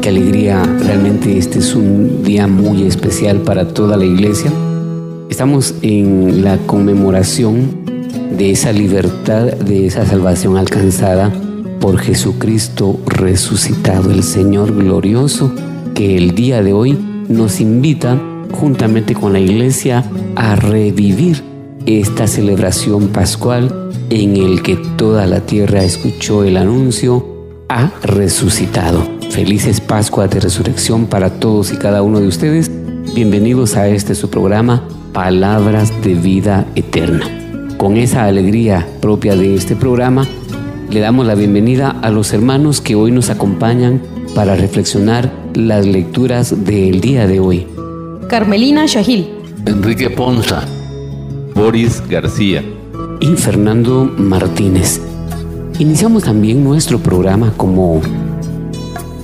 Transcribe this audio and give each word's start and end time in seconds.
Qué 0.00 0.08
alegría. 0.08 0.62
Realmente 0.62 1.36
este 1.36 1.58
es 1.58 1.74
un 1.74 2.22
día 2.22 2.46
muy 2.46 2.84
especial 2.84 3.38
para 3.38 3.66
toda 3.66 3.96
la 3.96 4.04
iglesia. 4.04 4.52
Estamos 5.28 5.74
en 5.82 6.44
la 6.44 6.56
conmemoración 6.58 7.80
de 8.38 8.52
esa 8.52 8.70
libertad, 8.70 9.46
de 9.46 9.86
esa 9.86 10.06
salvación 10.06 10.56
alcanzada 10.56 11.32
por 11.80 11.98
Jesucristo 11.98 13.00
resucitado, 13.04 14.12
el 14.12 14.22
Señor 14.22 14.76
glorioso, 14.76 15.52
que 15.94 16.16
el 16.16 16.36
día 16.36 16.62
de 16.62 16.72
hoy 16.72 16.96
nos 17.28 17.60
invita 17.60 18.16
juntamente 18.52 19.14
con 19.14 19.32
la 19.32 19.40
iglesia 19.40 20.04
a 20.36 20.54
revivir 20.54 21.42
esta 21.84 22.28
celebración 22.28 23.08
pascual 23.08 23.90
en 24.08 24.36
el 24.36 24.62
que 24.62 24.76
toda 24.96 25.26
la 25.26 25.40
tierra 25.40 25.82
escuchó 25.82 26.44
el 26.44 26.56
anuncio, 26.56 27.29
ha 27.70 27.92
resucitado. 28.02 29.08
Felices 29.30 29.80
Pascua 29.80 30.26
de 30.26 30.40
Resurrección 30.40 31.06
para 31.06 31.38
todos 31.38 31.72
y 31.72 31.76
cada 31.76 32.02
uno 32.02 32.18
de 32.18 32.26
ustedes. 32.26 32.68
Bienvenidos 33.14 33.76
a 33.76 33.88
este 33.88 34.16
su 34.16 34.28
programa 34.28 34.82
Palabras 35.12 35.92
de 36.02 36.14
Vida 36.14 36.66
Eterna. 36.74 37.24
Con 37.78 37.96
esa 37.96 38.24
alegría 38.24 38.88
propia 39.00 39.36
de 39.36 39.54
este 39.54 39.76
programa, 39.76 40.26
le 40.90 40.98
damos 40.98 41.24
la 41.24 41.36
bienvenida 41.36 41.90
a 42.02 42.10
los 42.10 42.32
hermanos 42.32 42.80
que 42.80 42.96
hoy 42.96 43.12
nos 43.12 43.30
acompañan 43.30 44.02
para 44.34 44.56
reflexionar 44.56 45.32
las 45.54 45.86
lecturas 45.86 46.64
del 46.64 47.00
día 47.00 47.28
de 47.28 47.38
hoy. 47.38 47.68
Carmelina 48.28 48.86
Shahil. 48.86 49.28
Enrique 49.66 50.10
Ponza. 50.10 50.64
Boris 51.54 52.02
García. 52.08 52.64
Y 53.20 53.28
Fernando 53.36 54.12
Martínez. 54.18 55.09
Iniciamos 55.80 56.24
también 56.24 56.62
nuestro 56.62 56.98
programa 56.98 57.54
como 57.56 58.02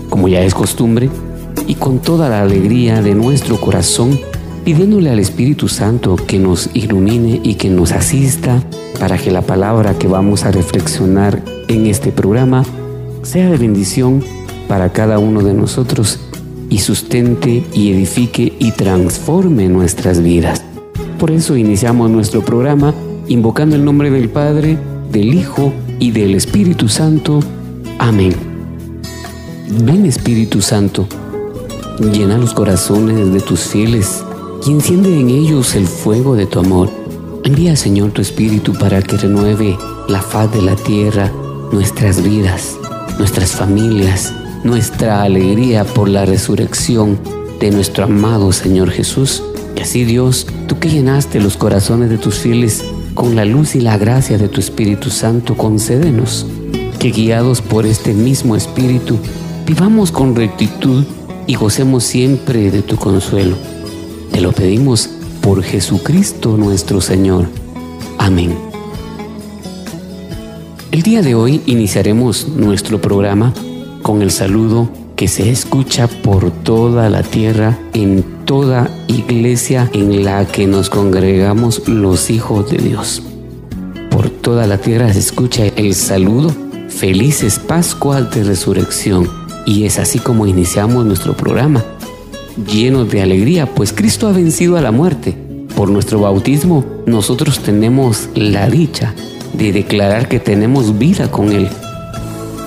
como 0.09 0.27
ya 0.27 0.41
es 0.41 0.55
costumbre, 0.55 1.11
y 1.67 1.75
con 1.75 1.99
toda 1.99 2.31
la 2.31 2.41
alegría 2.41 3.03
de 3.03 3.15
nuestro 3.15 3.61
corazón, 3.61 4.19
pidiéndole 4.65 5.11
al 5.11 5.19
Espíritu 5.19 5.69
Santo 5.69 6.17
que 6.17 6.39
nos 6.39 6.71
ilumine 6.73 7.43
y 7.43 7.57
que 7.57 7.69
nos 7.69 7.93
asista 7.93 8.63
para 8.99 9.19
que 9.19 9.31
la 9.31 9.43
palabra 9.43 9.99
que 9.99 10.09
vamos 10.09 10.47
a 10.47 10.51
reflexionar 10.51 11.43
en 11.69 11.85
este 11.85 12.11
programa 12.11 12.65
sea 13.21 13.51
de 13.51 13.59
bendición 13.59 14.25
para 14.67 14.91
cada 14.91 15.19
uno 15.19 15.43
de 15.43 15.53
nosotros 15.53 16.21
y 16.71 16.79
sustente 16.79 17.63
y 17.75 17.93
edifique 17.93 18.55
y 18.59 18.71
transforme 18.71 19.69
nuestras 19.69 20.23
vidas. 20.23 20.65
Por 21.19 21.31
eso 21.31 21.59
iniciamos 21.59 22.11
nuestro 22.11 22.43
programa 22.43 22.95
invocando 23.29 23.77
el 23.77 23.85
nombre 23.85 24.11
del 24.11 24.31
Padre, 24.31 24.79
del 25.13 25.35
Hijo 25.35 25.75
y 25.99 26.11
del 26.11 26.35
Espíritu 26.35 26.89
Santo. 26.89 27.41
Amén. 27.99 28.35
Ven 29.69 30.07
Espíritu 30.07 30.61
Santo, 30.61 31.07
llena 31.99 32.39
los 32.39 32.55
corazones 32.55 33.33
de 33.33 33.41
tus 33.41 33.61
fieles 33.61 34.23
y 34.67 34.71
enciende 34.71 35.19
en 35.19 35.31
ellos 35.31 35.75
el 35.75 35.87
fuego 35.87 36.37
de 36.37 36.47
tu 36.47 36.61
amor. 36.61 36.89
Envía 37.45 37.77
Señor 37.77 38.13
tu 38.13 38.23
Espíritu 38.23 38.73
para 38.75 39.03
que 39.03 39.17
renueve 39.17 39.77
la 40.09 40.23
faz 40.23 40.53
de 40.53 40.63
la 40.63 40.77
tierra, 40.77 41.33
nuestras 41.73 42.23
vidas, 42.23 42.77
nuestras 43.19 43.53
familias, 43.53 44.33
nuestra 44.65 45.23
alegría 45.23 45.85
por 45.85 46.09
la 46.09 46.25
resurrección 46.25 47.19
de 47.61 47.71
nuestro 47.71 48.05
amado 48.05 48.53
Señor 48.53 48.91
Jesús. 48.91 49.43
Y 49.77 49.81
así 49.81 50.05
Dios, 50.05 50.47
tú 50.69 50.79
que 50.79 50.89
llenaste 50.89 51.41
los 51.41 51.57
corazones 51.57 52.11
de 52.11 52.19
tus 52.19 52.37
fieles 52.37 52.85
con 53.17 53.35
la 53.35 53.47
luz 53.47 53.75
y 53.75 53.81
la 53.81 53.97
gracia 53.97 54.37
de 54.37 54.47
tu 54.49 54.61
Espíritu 54.61 55.09
Santo, 55.09 55.57
concédenos 55.57 56.47
que 57.01 57.11
guiados 57.11 57.63
por 57.63 57.87
este 57.87 58.13
mismo 58.13 58.55
Espíritu, 58.55 59.19
vivamos 59.67 60.13
con 60.13 60.37
rectitud 60.37 61.03
y 61.47 61.55
gocemos 61.55 62.05
siempre 62.05 62.71
de 62.71 62.83
tu 62.83 62.97
consuelo. 62.97 63.57
Te 64.31 64.43
lo 64.43 64.53
pedimos 64.53 65.09
por 65.41 65.63
Jesucristo 65.63 66.59
nuestro 66.59 67.01
Señor. 67.01 67.47
Amén. 68.19 68.55
El 70.93 71.01
día 71.01 71.23
de 71.23 71.35
hoy 71.35 71.63
iniciaremos 71.65 72.49
nuestro 72.49 73.01
programa 73.01 73.55
con 74.03 74.21
el 74.21 74.31
saludo 74.31 74.91
que 75.17 75.27
se 75.27 75.51
escucha 75.51 76.07
por 76.07 76.51
toda 76.51 77.09
la 77.09 77.23
tierra 77.23 77.79
en 77.95 78.36
toda 78.47 78.89
iglesia 79.09 79.91
en 79.93 80.25
la 80.25 80.47
que 80.47 80.69
nos 80.69 80.89
congregamos 80.89 81.89
los 81.89 82.31
hijos 82.31 82.71
de 82.71 82.79
Dios. 82.79 83.23
Por 84.09 84.31
toda 84.31 84.69
la 84.69 84.79
tierra 84.79 85.13
se 85.13 85.19
escucha 85.19 85.67
el 85.67 85.95
saludo 85.95 86.55
Felices 86.89 87.59
Pascuas 87.59 88.31
de 88.31 88.45
Resurrección 88.45 89.29
y 89.67 89.85
es 89.85 89.99
así 89.99 90.21
como 90.21 90.47
iniciamos 90.47 91.05
nuestro 91.05 91.37
programa, 91.37 91.85
llenos 92.73 93.11
de 93.11 93.21
alegría, 93.21 93.67
pues 93.75 93.93
Cristo 93.93 94.29
ha 94.29 94.33
vencido 94.33 94.77
a 94.77 94.81
la 94.81 94.93
muerte. 94.93 95.37
Por 95.75 95.91
nuestro 95.91 96.21
bautismo, 96.21 96.85
nosotros 97.05 97.59
tenemos 97.59 98.29
la 98.35 98.71
dicha 98.71 99.13
de 99.55 99.73
declarar 99.73 100.29
que 100.29 100.39
tenemos 100.39 100.97
vida 100.97 101.31
con 101.33 101.51
Él. 101.51 101.69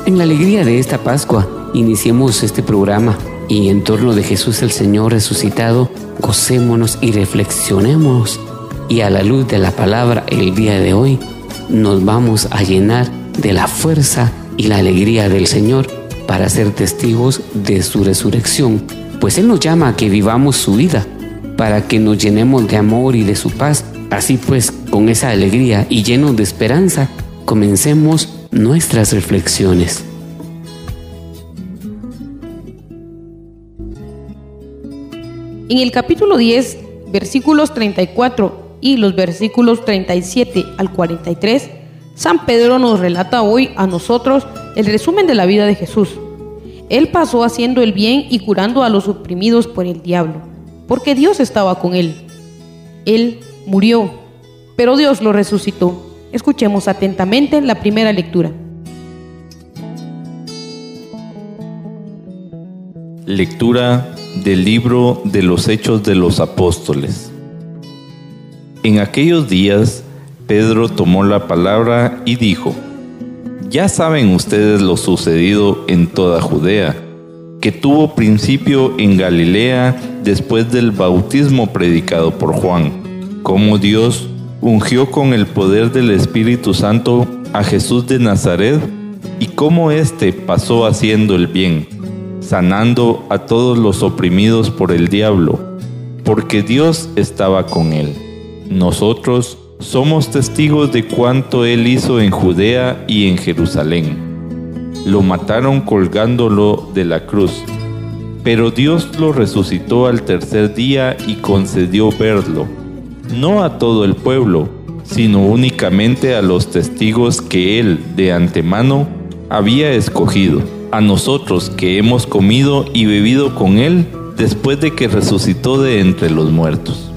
En 0.05 0.17
la 0.17 0.25
alegría 0.25 0.65
de 0.65 0.77
esta 0.77 0.97
Pascua, 0.97 1.47
iniciemos 1.73 2.43
este 2.43 2.61
programa 2.61 3.17
y 3.49 3.69
en 3.69 3.83
torno 3.83 4.13
de 4.13 4.23
Jesús 4.23 4.61
el 4.61 4.71
Señor 4.71 5.11
resucitado, 5.11 5.89
gocémonos 6.21 6.99
y 7.01 7.11
reflexionemos. 7.11 8.39
Y 8.87 9.01
a 9.01 9.09
la 9.09 9.23
luz 9.23 9.47
de 9.47 9.57
la 9.57 9.71
palabra 9.71 10.23
el 10.27 10.55
día 10.55 10.79
de 10.79 10.93
hoy, 10.93 11.19
nos 11.67 12.05
vamos 12.05 12.47
a 12.51 12.63
llenar 12.63 13.09
de 13.37 13.53
la 13.53 13.67
fuerza 13.67 14.31
y 14.55 14.67
la 14.67 14.77
alegría 14.77 15.29
del 15.29 15.47
Señor 15.47 15.87
para 16.27 16.47
ser 16.47 16.71
testigos 16.71 17.41
de 17.55 17.81
su 17.81 18.03
resurrección, 18.03 18.83
pues 19.19 19.37
Él 19.39 19.47
nos 19.47 19.59
llama 19.59 19.89
a 19.89 19.95
que 19.95 20.09
vivamos 20.09 20.57
su 20.57 20.75
vida, 20.75 21.05
para 21.57 21.87
que 21.87 21.99
nos 21.99 22.17
llenemos 22.19 22.67
de 22.67 22.77
amor 22.77 23.15
y 23.15 23.23
de 23.23 23.35
su 23.35 23.49
paz. 23.49 23.83
Así 24.11 24.37
pues, 24.37 24.71
con 24.91 25.09
esa 25.09 25.29
alegría 25.29 25.87
y 25.89 26.03
llenos 26.03 26.35
de 26.35 26.43
esperanza, 26.43 27.09
comencemos 27.45 28.29
nuestras 28.51 29.11
reflexiones. 29.11 30.03
En 35.69 35.77
el 35.77 35.91
capítulo 35.91 36.37
10, 36.37 36.79
versículos 37.11 37.75
34 37.75 38.77
y 38.81 38.97
los 38.97 39.15
versículos 39.15 39.85
37 39.85 40.65
al 40.79 40.91
43, 40.91 41.69
San 42.15 42.47
Pedro 42.47 42.79
nos 42.79 42.99
relata 42.99 43.43
hoy 43.43 43.69
a 43.75 43.85
nosotros 43.85 44.47
el 44.75 44.87
resumen 44.87 45.27
de 45.27 45.35
la 45.35 45.45
vida 45.45 45.67
de 45.67 45.75
Jesús. 45.75 46.09
Él 46.89 47.09
pasó 47.09 47.43
haciendo 47.43 47.83
el 47.83 47.93
bien 47.93 48.25
y 48.31 48.39
curando 48.39 48.81
a 48.81 48.89
los 48.89 49.07
oprimidos 49.07 49.67
por 49.67 49.85
el 49.85 50.01
diablo, 50.01 50.41
porque 50.87 51.13
Dios 51.13 51.39
estaba 51.39 51.77
con 51.77 51.93
él. 51.93 52.15
Él 53.05 53.39
murió, 53.67 54.09
pero 54.75 54.97
Dios 54.97 55.21
lo 55.21 55.33
resucitó. 55.33 56.03
Escuchemos 56.31 56.87
atentamente 56.87 57.61
la 57.61 57.75
primera 57.75 58.11
lectura. 58.11 58.51
Lectura 63.29 64.15
del 64.43 64.65
libro 64.65 65.21
de 65.23 65.43
los 65.43 65.67
Hechos 65.67 66.01
de 66.01 66.15
los 66.15 66.39
Apóstoles. 66.39 67.31
En 68.81 68.97
aquellos 68.97 69.47
días, 69.47 70.03
Pedro 70.47 70.89
tomó 70.89 71.23
la 71.23 71.47
palabra 71.47 72.23
y 72.25 72.37
dijo, 72.37 72.73
Ya 73.69 73.87
saben 73.87 74.33
ustedes 74.33 74.81
lo 74.81 74.97
sucedido 74.97 75.85
en 75.87 76.07
toda 76.07 76.41
Judea, 76.41 76.97
que 77.61 77.71
tuvo 77.71 78.15
principio 78.15 78.95
en 78.97 79.15
Galilea 79.15 79.95
después 80.23 80.71
del 80.71 80.89
bautismo 80.89 81.71
predicado 81.71 82.31
por 82.31 82.55
Juan, 82.55 82.93
como 83.43 83.77
Dios 83.77 84.27
ungió 84.59 85.11
con 85.11 85.35
el 85.35 85.45
poder 85.45 85.91
del 85.91 86.09
Espíritu 86.09 86.73
Santo 86.73 87.27
a 87.53 87.63
Jesús 87.63 88.07
de 88.07 88.17
Nazaret 88.17 88.81
y 89.39 89.45
cómo 89.45 89.91
éste 89.91 90.33
pasó 90.33 90.87
haciendo 90.87 91.35
el 91.35 91.45
bien, 91.45 91.98
sanando 92.49 93.27
a 93.29 93.37
todos 93.45 93.77
los 93.77 94.01
oprimidos 94.01 94.71
por 94.71 94.91
el 94.91 95.07
diablo, 95.07 95.59
porque 96.23 96.63
Dios 96.63 97.07
estaba 97.15 97.67
con 97.67 97.93
él. 97.93 98.15
Nosotros 98.71 99.59
somos 99.77 100.31
testigos 100.31 100.91
de 100.91 101.05
cuanto 101.05 101.63
él 101.63 101.85
hizo 101.85 102.19
en 102.19 102.31
Judea 102.31 103.05
y 103.07 103.27
en 103.27 103.37
Jerusalén. 103.37 104.17
Lo 105.05 105.21
mataron 105.21 105.81
colgándolo 105.81 106.89
de 106.95 107.05
la 107.05 107.27
cruz, 107.27 107.63
pero 108.43 108.71
Dios 108.71 109.19
lo 109.19 109.31
resucitó 109.31 110.07
al 110.07 110.23
tercer 110.23 110.73
día 110.73 111.15
y 111.27 111.35
concedió 111.35 112.09
verlo, 112.09 112.65
no 113.31 113.63
a 113.63 113.77
todo 113.77 114.03
el 114.05 114.15
pueblo, 114.15 114.67
sino 115.03 115.45
únicamente 115.45 116.33
a 116.33 116.41
los 116.41 116.71
testigos 116.71 117.43
que 117.43 117.79
él 117.79 117.99
de 118.15 118.33
antemano 118.33 119.07
había 119.51 119.91
escogido, 119.91 120.78
a 120.91 121.01
nosotros 121.01 121.69
que 121.69 121.97
hemos 121.97 122.25
comido 122.25 122.85
y 122.93 123.05
bebido 123.05 123.55
con 123.55 123.77
él 123.77 124.07
después 124.37 124.79
de 124.79 124.95
que 124.95 125.07
resucitó 125.07 125.81
de 125.81 125.99
entre 125.99 126.29
los 126.29 126.51
muertos. 126.51 127.11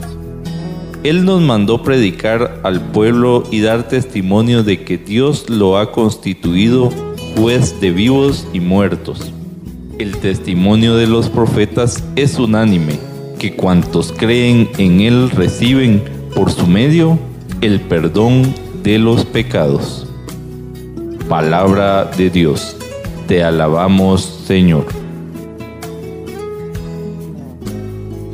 Él 1.04 1.24
nos 1.24 1.40
mandó 1.40 1.82
predicar 1.82 2.60
al 2.62 2.80
pueblo 2.80 3.42
y 3.50 3.60
dar 3.60 3.88
testimonio 3.88 4.62
de 4.62 4.84
que 4.84 4.98
Dios 4.98 5.48
lo 5.48 5.78
ha 5.78 5.90
constituido 5.90 6.90
juez 7.36 7.80
de 7.80 7.90
vivos 7.90 8.46
y 8.52 8.60
muertos. 8.60 9.32
El 9.98 10.16
testimonio 10.18 10.94
de 10.94 11.06
los 11.06 11.28
profetas 11.28 12.04
es 12.14 12.38
unánime, 12.38 12.98
que 13.38 13.54
cuantos 13.54 14.12
creen 14.16 14.68
en 14.78 15.00
Él 15.00 15.30
reciben 15.30 16.02
por 16.34 16.50
su 16.50 16.66
medio 16.66 17.18
el 17.60 17.80
perdón 17.80 18.54
de 18.82 18.98
los 18.98 19.24
pecados. 19.24 20.06
Palabra 21.28 22.04
de 22.04 22.30
Dios, 22.30 22.76
te 23.32 23.42
alabamos 23.42 24.20
Señor. 24.46 24.84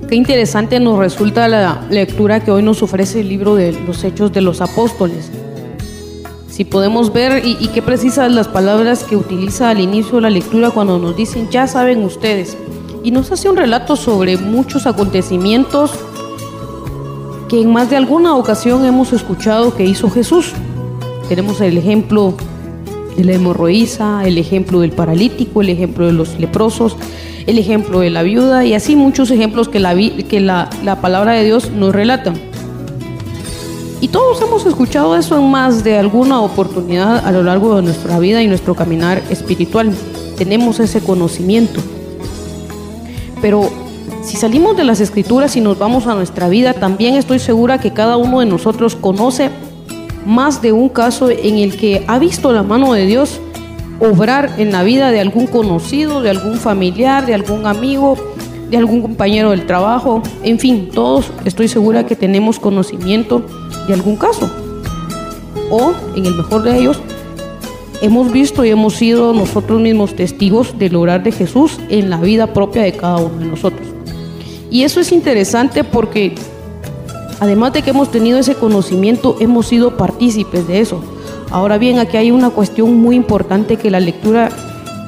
Qué 0.08 0.16
interesante 0.16 0.80
nos 0.80 0.98
resulta 0.98 1.46
la 1.46 1.86
lectura 1.88 2.40
que 2.40 2.50
hoy 2.50 2.64
nos 2.64 2.82
ofrece 2.82 3.20
el 3.20 3.28
libro 3.28 3.54
de 3.54 3.70
los 3.86 4.02
Hechos 4.02 4.32
de 4.32 4.40
los 4.40 4.60
Apóstoles. 4.60 5.30
Si 6.48 6.64
podemos 6.64 7.12
ver 7.12 7.44
y, 7.46 7.68
qué 7.68 7.80
precisas 7.80 8.32
las 8.32 8.48
palabras 8.48 9.04
que 9.04 9.14
utiliza 9.14 9.70
al 9.70 9.78
inicio 9.78 10.16
de 10.16 10.22
la 10.22 10.30
lectura 10.30 10.70
cuando 10.70 10.98
nos 10.98 11.14
dicen, 11.14 11.48
ya 11.48 11.68
saben 11.68 12.02
ustedes. 12.02 12.56
Y 13.04 13.12
nos 13.12 13.30
hace 13.30 13.48
un 13.48 13.56
relato 13.56 13.94
sobre 13.94 14.36
muchos 14.36 14.88
acontecimientos 14.88 15.92
que 17.48 17.60
en 17.60 17.72
más 17.72 17.88
de 17.88 17.98
alguna 17.98 18.34
ocasión 18.34 18.84
hemos 18.84 19.12
escuchado 19.12 19.76
que 19.76 19.84
hizo 19.84 20.10
Jesús. 20.10 20.54
Tenemos 21.28 21.60
el 21.60 21.78
ejemplo 21.78 22.34
de 23.19 23.25
la 23.25 23.32
hemorroísa, 23.32 24.23
el 24.25 24.38
ejemplo 24.38 24.81
del 24.81 24.93
paralítico, 24.93 25.61
el 25.61 25.70
ejemplo 25.70 26.06
de 26.06 26.12
los 26.12 26.38
leprosos, 26.38 26.97
el 27.49 27.59
ejemplo 27.59 27.99
de 27.99 28.11
la 28.11 28.23
viuda 28.23 28.65
y 28.65 28.75
así 28.75 28.94
muchos 28.94 29.32
ejemplos 29.32 29.69
que 29.69 29.81
la, 29.81 29.94
que 29.97 30.38
la, 30.38 30.70
la 30.85 31.00
palabra 31.00 31.32
de 31.32 31.44
Dios 31.44 31.70
nos 31.73 31.93
relata. 31.93 32.32
Y 34.00 34.06
todos 34.06 34.41
hemos 34.41 34.65
escuchado 34.67 35.17
eso 35.17 35.37
en 35.37 35.50
más 35.50 35.82
de 35.82 35.99
alguna 35.99 36.41
oportunidad 36.41 37.26
a 37.26 37.32
lo 37.32 37.43
largo 37.43 37.75
de 37.75 37.82
nuestra 37.82 38.20
vida 38.20 38.41
y 38.41 38.47
nuestro 38.47 38.76
caminar 38.76 39.20
espiritual. 39.31 39.93
Tenemos 40.37 40.79
ese 40.79 41.00
conocimiento. 41.00 41.81
Pero 43.43 43.69
si 44.23 44.37
salimos 44.37 44.76
de 44.76 44.85
las 44.85 45.00
escrituras 45.00 45.56
y 45.56 45.61
nos 45.61 45.76
vamos 45.76 46.06
a 46.06 46.15
nuestra 46.15 46.49
vida, 46.49 46.75
también 46.75 47.17
estoy 47.17 47.41
segura 47.41 47.81
que 47.81 47.93
cada 47.93 48.17
uno 48.17 48.38
de 48.38 48.47
nosotros 48.47 48.94
conoce 48.94 49.50
más 50.26 50.62
de 50.62 50.73
un 50.73 50.88
caso 50.88 51.31
en 51.31 51.59
el 51.59 51.76
que 51.76 52.05
ha 52.06 52.19
visto 52.19 52.53
la 52.53 52.62
mano 52.62 52.93
de 52.93 53.06
Dios 53.06 53.41
obrar 54.00 54.55
en 54.59 54.73
la 54.73 54.82
vida 54.82 55.11
de 55.11 55.20
algún 55.20 55.47
conocido, 55.47 56.23
de 56.23 56.31
algún 56.31 56.56
familiar, 56.56 57.26
de 57.26 57.35
algún 57.35 57.67
amigo, 57.67 58.17
de 58.70 58.76
algún 58.76 59.03
compañero 59.03 59.50
del 59.50 59.67
trabajo, 59.67 60.23
en 60.43 60.59
fin, 60.59 60.91
todos 60.93 61.32
estoy 61.44 61.69
segura 61.69 62.06
que 62.06 62.17
tenemos 62.17 62.59
conocimiento 62.59 63.43
de 63.87 63.94
algún 63.94 64.17
caso. 64.17 64.50
O, 65.70 65.93
en 66.15 66.26
el 66.26 66.35
mejor 66.35 66.62
de 66.62 66.79
ellos, 66.79 67.00
hemos 68.00 68.31
visto 68.31 68.65
y 68.65 68.70
hemos 68.70 68.94
sido 68.94 69.32
nosotros 69.32 69.81
mismos 69.81 70.15
testigos 70.15 70.79
del 70.79 70.97
obrar 70.97 71.23
de 71.23 71.32
Jesús 71.32 71.79
en 71.88 72.11
la 72.11 72.19
vida 72.19 72.53
propia 72.53 72.82
de 72.82 72.93
cada 72.93 73.17
uno 73.19 73.38
de 73.38 73.47
nosotros. 73.47 73.87
Y 74.70 74.82
eso 74.82 75.00
es 75.00 75.12
interesante 75.12 75.82
porque, 75.85 76.35
además 77.40 77.73
de 77.73 77.82
que 77.82 77.90
hemos 77.90 78.11
tenido 78.11 78.38
ese 78.38 78.55
conocimiento, 78.55 79.37
hemos 79.40 79.67
sido 79.67 79.96
partícipes 79.96 80.67
de 80.67 80.81
eso. 80.81 81.00
Ahora 81.50 81.79
bien, 81.79 81.99
aquí 81.99 82.17
hay 82.17 82.31
una 82.31 82.50
cuestión 82.50 82.94
muy 82.96 83.17
importante 83.17 83.76
que 83.76 83.90
la 83.90 84.00
lectura 84.00 84.50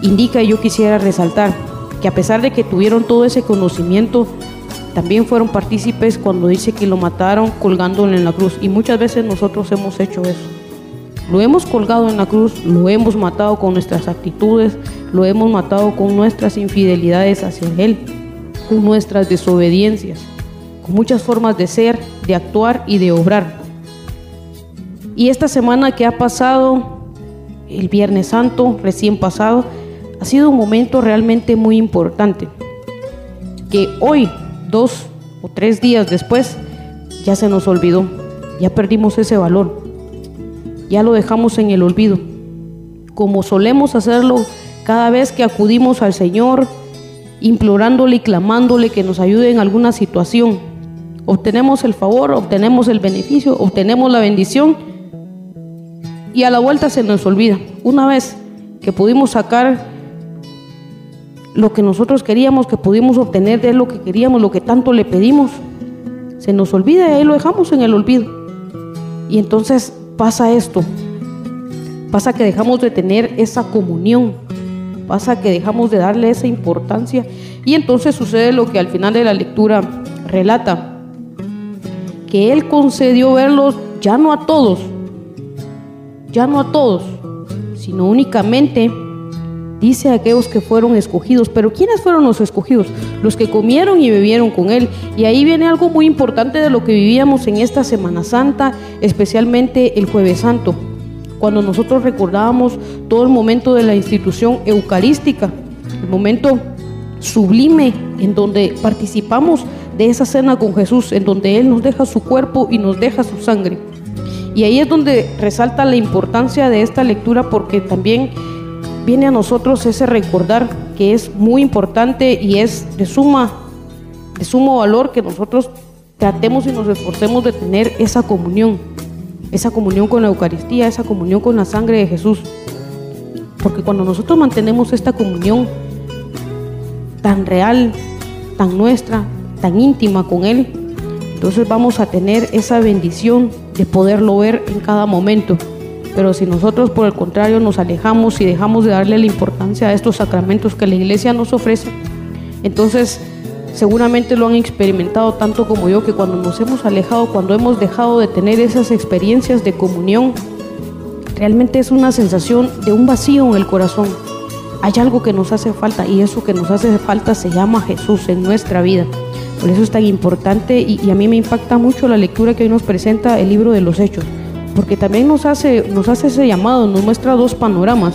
indica 0.03 0.43
y 0.43 0.49
yo 0.49 0.61
quisiera 0.61 0.99
resaltar, 0.99 1.53
que 2.00 2.09
a 2.09 2.15
pesar 2.15 2.41
de 2.41 2.53
que 2.53 2.65
tuvieron 2.65 3.05
todo 3.05 3.25
ese 3.25 3.43
conocimiento, 3.43 4.27
también 4.94 5.27
fueron 5.27 5.49
partícipes 5.49 6.19
cuando 6.19 6.49
dice 6.49 6.73
que 6.73 6.87
lo 6.87 6.97
mataron 6.97 7.50
colgándolo 7.50 8.17
en 8.17 8.25
la 8.25 8.33
cruz. 8.33 8.59
Y 8.61 8.69
muchas 8.69 8.99
veces 8.99 9.25
nosotros 9.25 9.71
hemos 9.73 10.00
hecho 10.00 10.23
eso. 10.23 10.41
Lo 11.31 11.41
hemos 11.41 11.65
colgado 11.65 12.09
en 12.09 12.17
la 12.17 12.26
cruz, 12.26 12.65
lo 12.65 12.88
hemos 12.88 13.15
matado 13.15 13.56
con 13.56 13.75
nuestras 13.75 14.09
actitudes, 14.09 14.76
lo 15.12 15.25
hemos 15.25 15.49
matado 15.49 15.94
con 15.94 16.17
nuestras 16.17 16.56
infidelidades 16.56 17.44
hacia 17.44 17.69
Él, 17.79 17.99
con 18.69 18.85
nuestras 18.85 19.29
desobediencias, 19.29 20.19
muchas 20.90 21.22
formas 21.22 21.56
de 21.56 21.66
ser, 21.66 21.98
de 22.26 22.34
actuar 22.34 22.84
y 22.87 22.98
de 22.98 23.12
obrar. 23.12 23.60
Y 25.16 25.28
esta 25.28 25.48
semana 25.48 25.92
que 25.92 26.06
ha 26.06 26.16
pasado, 26.16 27.12
el 27.69 27.88
Viernes 27.88 28.28
Santo, 28.28 28.78
recién 28.82 29.19
pasado, 29.19 29.64
ha 30.20 30.25
sido 30.25 30.50
un 30.50 30.56
momento 30.56 31.00
realmente 31.00 31.56
muy 31.56 31.76
importante. 31.76 32.48
Que 33.70 33.88
hoy, 34.00 34.28
dos 34.70 35.06
o 35.42 35.48
tres 35.48 35.81
días 35.81 36.08
después, 36.08 36.56
ya 37.25 37.37
se 37.37 37.48
nos 37.48 37.68
olvidó, 37.68 38.04
ya 38.61 38.70
perdimos 38.70 39.18
ese 39.18 39.37
valor, 39.37 39.82
ya 40.88 41.02
lo 41.02 41.12
dejamos 41.12 41.59
en 41.59 41.70
el 41.70 41.82
olvido, 41.82 42.18
como 43.14 43.42
solemos 43.42 43.94
hacerlo 43.94 44.44
cada 44.85 45.11
vez 45.11 45.32
que 45.32 45.44
acudimos 45.44 46.02
al 46.02 46.14
Señor, 46.14 46.66
implorándole 47.40 48.16
y 48.16 48.20
clamándole 48.20 48.90
que 48.90 49.02
nos 49.02 49.20
ayude 49.20 49.50
en 49.50 49.59
alguna 49.59 49.92
situación. 49.92 50.70
Obtenemos 51.32 51.84
el 51.84 51.94
favor, 51.94 52.32
obtenemos 52.32 52.88
el 52.88 52.99
beneficio, 52.99 53.56
obtenemos 53.56 54.10
la 54.10 54.18
bendición. 54.18 54.76
Y 56.34 56.42
a 56.42 56.50
la 56.50 56.58
vuelta 56.58 56.90
se 56.90 57.04
nos 57.04 57.25
olvida. 57.25 57.56
Una 57.84 58.04
vez 58.08 58.37
que 58.80 58.92
pudimos 58.92 59.30
sacar 59.30 59.87
lo 61.54 61.72
que 61.72 61.82
nosotros 61.84 62.25
queríamos, 62.25 62.66
que 62.66 62.76
pudimos 62.76 63.16
obtener 63.16 63.60
de 63.60 63.72
lo 63.72 63.87
que 63.87 64.00
queríamos, 64.00 64.42
lo 64.42 64.50
que 64.50 64.60
tanto 64.60 64.92
le 64.92 65.04
pedimos, 65.04 65.52
se 66.38 66.52
nos 66.52 66.75
olvida 66.75 67.08
y 67.08 67.12
ahí 67.12 67.22
lo 67.22 67.34
dejamos 67.34 67.70
en 67.70 67.82
el 67.82 67.94
olvido. 67.94 68.26
Y 69.28 69.38
entonces 69.38 69.96
pasa 70.16 70.50
esto, 70.50 70.82
pasa 72.10 72.32
que 72.32 72.42
dejamos 72.42 72.80
de 72.80 72.90
tener 72.90 73.34
esa 73.37 73.62
comunión, 73.62 74.32
pasa 75.06 75.40
que 75.40 75.52
dejamos 75.52 75.92
de 75.92 75.99
darle 75.99 76.30
esa 76.30 76.49
importancia. 76.49 77.25
Y 77.64 77.75
entonces 77.75 78.16
sucede 78.16 78.52
lo 78.52 78.68
que 78.72 78.80
al 78.80 78.88
final 78.88 79.12
de 79.12 79.22
la 79.22 79.32
lectura 79.32 79.80
relata, 80.26 80.89
que 82.30 82.52
Él 82.52 82.68
concedió 82.68 83.34
verlos 83.34 83.76
ya 84.00 84.16
no 84.16 84.32
a 84.32 84.46
todos, 84.46 84.78
ya 86.30 86.46
no 86.46 86.60
a 86.60 86.72
todos, 86.72 87.02
sino 87.75 88.06
únicamente 88.06 88.90
dice 89.80 90.10
a 90.10 90.14
aquellos 90.14 90.46
que 90.46 90.60
fueron 90.60 90.94
escogidos. 90.94 91.49
Pero 91.49 91.72
¿quiénes 91.72 92.00
fueron 92.00 92.25
los 92.25 92.40
escogidos? 92.40 92.87
Los 93.22 93.37
que 93.37 93.50
comieron 93.50 94.00
y 94.00 94.10
bebieron 94.10 94.50
con 94.50 94.70
Él. 94.70 94.88
Y 95.16 95.25
ahí 95.25 95.44
viene 95.44 95.66
algo 95.66 95.88
muy 95.88 96.06
importante 96.06 96.58
de 96.58 96.70
lo 96.70 96.84
que 96.84 96.92
vivíamos 96.92 97.46
en 97.46 97.56
esta 97.56 97.84
Semana 97.84 98.22
Santa, 98.22 98.72
especialmente 99.00 99.99
el 99.99 100.06
jueves 100.06 100.40
santo, 100.40 100.75
cuando 101.38 101.62
nosotros 101.62 102.02
recordábamos 102.02 102.78
todo 103.08 103.22
el 103.22 103.30
momento 103.30 103.75
de 103.75 103.82
la 103.82 103.94
institución 103.94 104.60
eucarística, 104.66 105.50
el 106.02 106.08
momento 106.08 106.58
sublime 107.18 107.92
en 108.18 108.34
donde 108.34 108.75
participamos 108.82 109.64
de 110.00 110.09
esa 110.09 110.25
cena 110.25 110.59
con 110.59 110.75
Jesús, 110.75 111.12
en 111.12 111.26
donde 111.26 111.59
Él 111.59 111.69
nos 111.69 111.83
deja 111.83 112.07
su 112.07 112.23
cuerpo 112.23 112.69
y 112.71 112.78
nos 112.78 112.99
deja 112.99 113.23
su 113.23 113.38
sangre. 113.42 113.78
Y 114.54 114.64
ahí 114.64 114.80
es 114.80 114.88
donde 114.88 115.28
resalta 115.38 115.85
la 115.85 115.95
importancia 115.95 116.71
de 116.71 116.80
esta 116.80 117.04
lectura 117.04 117.50
porque 117.50 117.83
también 117.83 118.30
viene 119.04 119.26
a 119.26 119.30
nosotros 119.30 119.85
ese 119.85 120.07
recordar 120.07 120.71
que 120.97 121.12
es 121.12 121.35
muy 121.35 121.61
importante 121.61 122.33
y 122.40 122.61
es 122.61 122.97
de 122.97 123.04
suma 123.04 123.52
de 124.38 124.47
sumo 124.47 124.78
valor 124.78 125.12
que 125.12 125.21
nosotros 125.21 125.69
tratemos 126.16 126.66
y 126.66 126.73
nos 126.73 126.88
esforcemos 126.88 127.45
de 127.45 127.52
tener 127.52 127.92
esa 127.99 128.23
comunión, 128.23 128.78
esa 129.52 129.71
comunión 129.71 130.09
con 130.09 130.23
la 130.23 130.28
Eucaristía, 130.28 130.87
esa 130.87 131.04
comunión 131.04 131.42
con 131.42 131.57
la 131.57 131.66
sangre 131.66 131.99
de 131.99 132.07
Jesús. 132.07 132.40
Porque 133.62 133.83
cuando 133.83 134.02
nosotros 134.02 134.38
mantenemos 134.38 134.95
esta 134.95 135.12
comunión, 135.12 135.69
tan 137.21 137.45
real, 137.45 137.92
tan 138.57 138.78
nuestra, 138.78 139.26
tan 139.61 139.81
íntima 139.81 140.26
con 140.26 140.45
Él, 140.45 140.69
entonces 141.35 141.67
vamos 141.67 142.00
a 142.00 142.07
tener 142.07 142.50
esa 142.52 142.81
bendición 142.81 143.50
de 143.75 143.87
poderlo 143.87 144.37
ver 144.37 144.62
en 144.69 144.81
cada 144.81 145.07
momento. 145.07 145.57
Pero 146.14 146.35
si 146.35 146.45
nosotros 146.45 146.90
por 146.90 147.07
el 147.07 147.14
contrario 147.14 147.61
nos 147.61 147.79
alejamos 147.79 148.40
y 148.43 148.45
dejamos 148.45 148.85
de 148.85 148.90
darle 148.90 149.17
la 149.17 149.25
importancia 149.25 149.88
a 149.88 149.95
estos 149.95 150.17
sacramentos 150.17 150.75
que 150.75 150.87
la 150.87 150.97
iglesia 150.97 151.33
nos 151.33 151.55
ofrece, 151.55 151.90
entonces 152.62 153.21
seguramente 153.73 154.37
lo 154.37 154.49
han 154.49 154.55
experimentado 154.55 155.33
tanto 155.35 155.67
como 155.67 155.88
yo 155.88 156.05
que 156.05 156.12
cuando 156.12 156.37
nos 156.37 156.61
hemos 156.61 156.85
alejado, 156.85 157.26
cuando 157.33 157.55
hemos 157.55 157.81
dejado 157.81 158.19
de 158.19 158.29
tener 158.29 158.61
esas 158.61 158.90
experiencias 158.90 159.64
de 159.64 159.73
comunión, 159.73 160.35
realmente 161.37 161.79
es 161.79 161.90
una 161.90 162.12
sensación 162.12 162.71
de 162.85 162.93
un 162.93 163.07
vacío 163.07 163.49
en 163.49 163.57
el 163.57 163.67
corazón. 163.67 164.09
Hay 164.83 164.93
algo 164.99 165.23
que 165.23 165.33
nos 165.33 165.52
hace 165.52 165.73
falta 165.73 166.07
y 166.07 166.21
eso 166.21 166.45
que 166.45 166.52
nos 166.52 166.71
hace 166.71 166.99
falta 166.99 167.35
se 167.35 167.49
llama 167.49 167.81
Jesús 167.81 168.29
en 168.29 168.43
nuestra 168.43 168.83
vida. 168.83 169.07
Por 169.61 169.71
eso 169.71 169.83
es 169.83 169.90
tan 169.90 170.05
importante 170.05 170.81
y, 170.81 171.11
a 171.11 171.14
mí 171.14 171.29
me 171.29 171.37
impacta 171.37 171.76
mucho 171.76 172.09
la 172.09 172.17
lectura 172.17 172.55
que 172.55 172.62
hoy 172.62 172.69
nos 172.69 172.83
presenta 172.83 173.38
el 173.38 173.50
libro 173.50 173.73
de 173.73 173.81
los 173.81 174.00
Hechos 174.00 174.25
porque 174.75 174.97
también 174.97 175.29
nos 175.29 175.47
hace, 175.47 175.88
nos 175.88 176.09
hace 176.09 176.29
ese 176.29 176.47
llamado, 176.47 176.87
nos 176.87 177.02
muestra 177.02 177.35
dos 177.35 177.55
panoramas. 177.55 178.14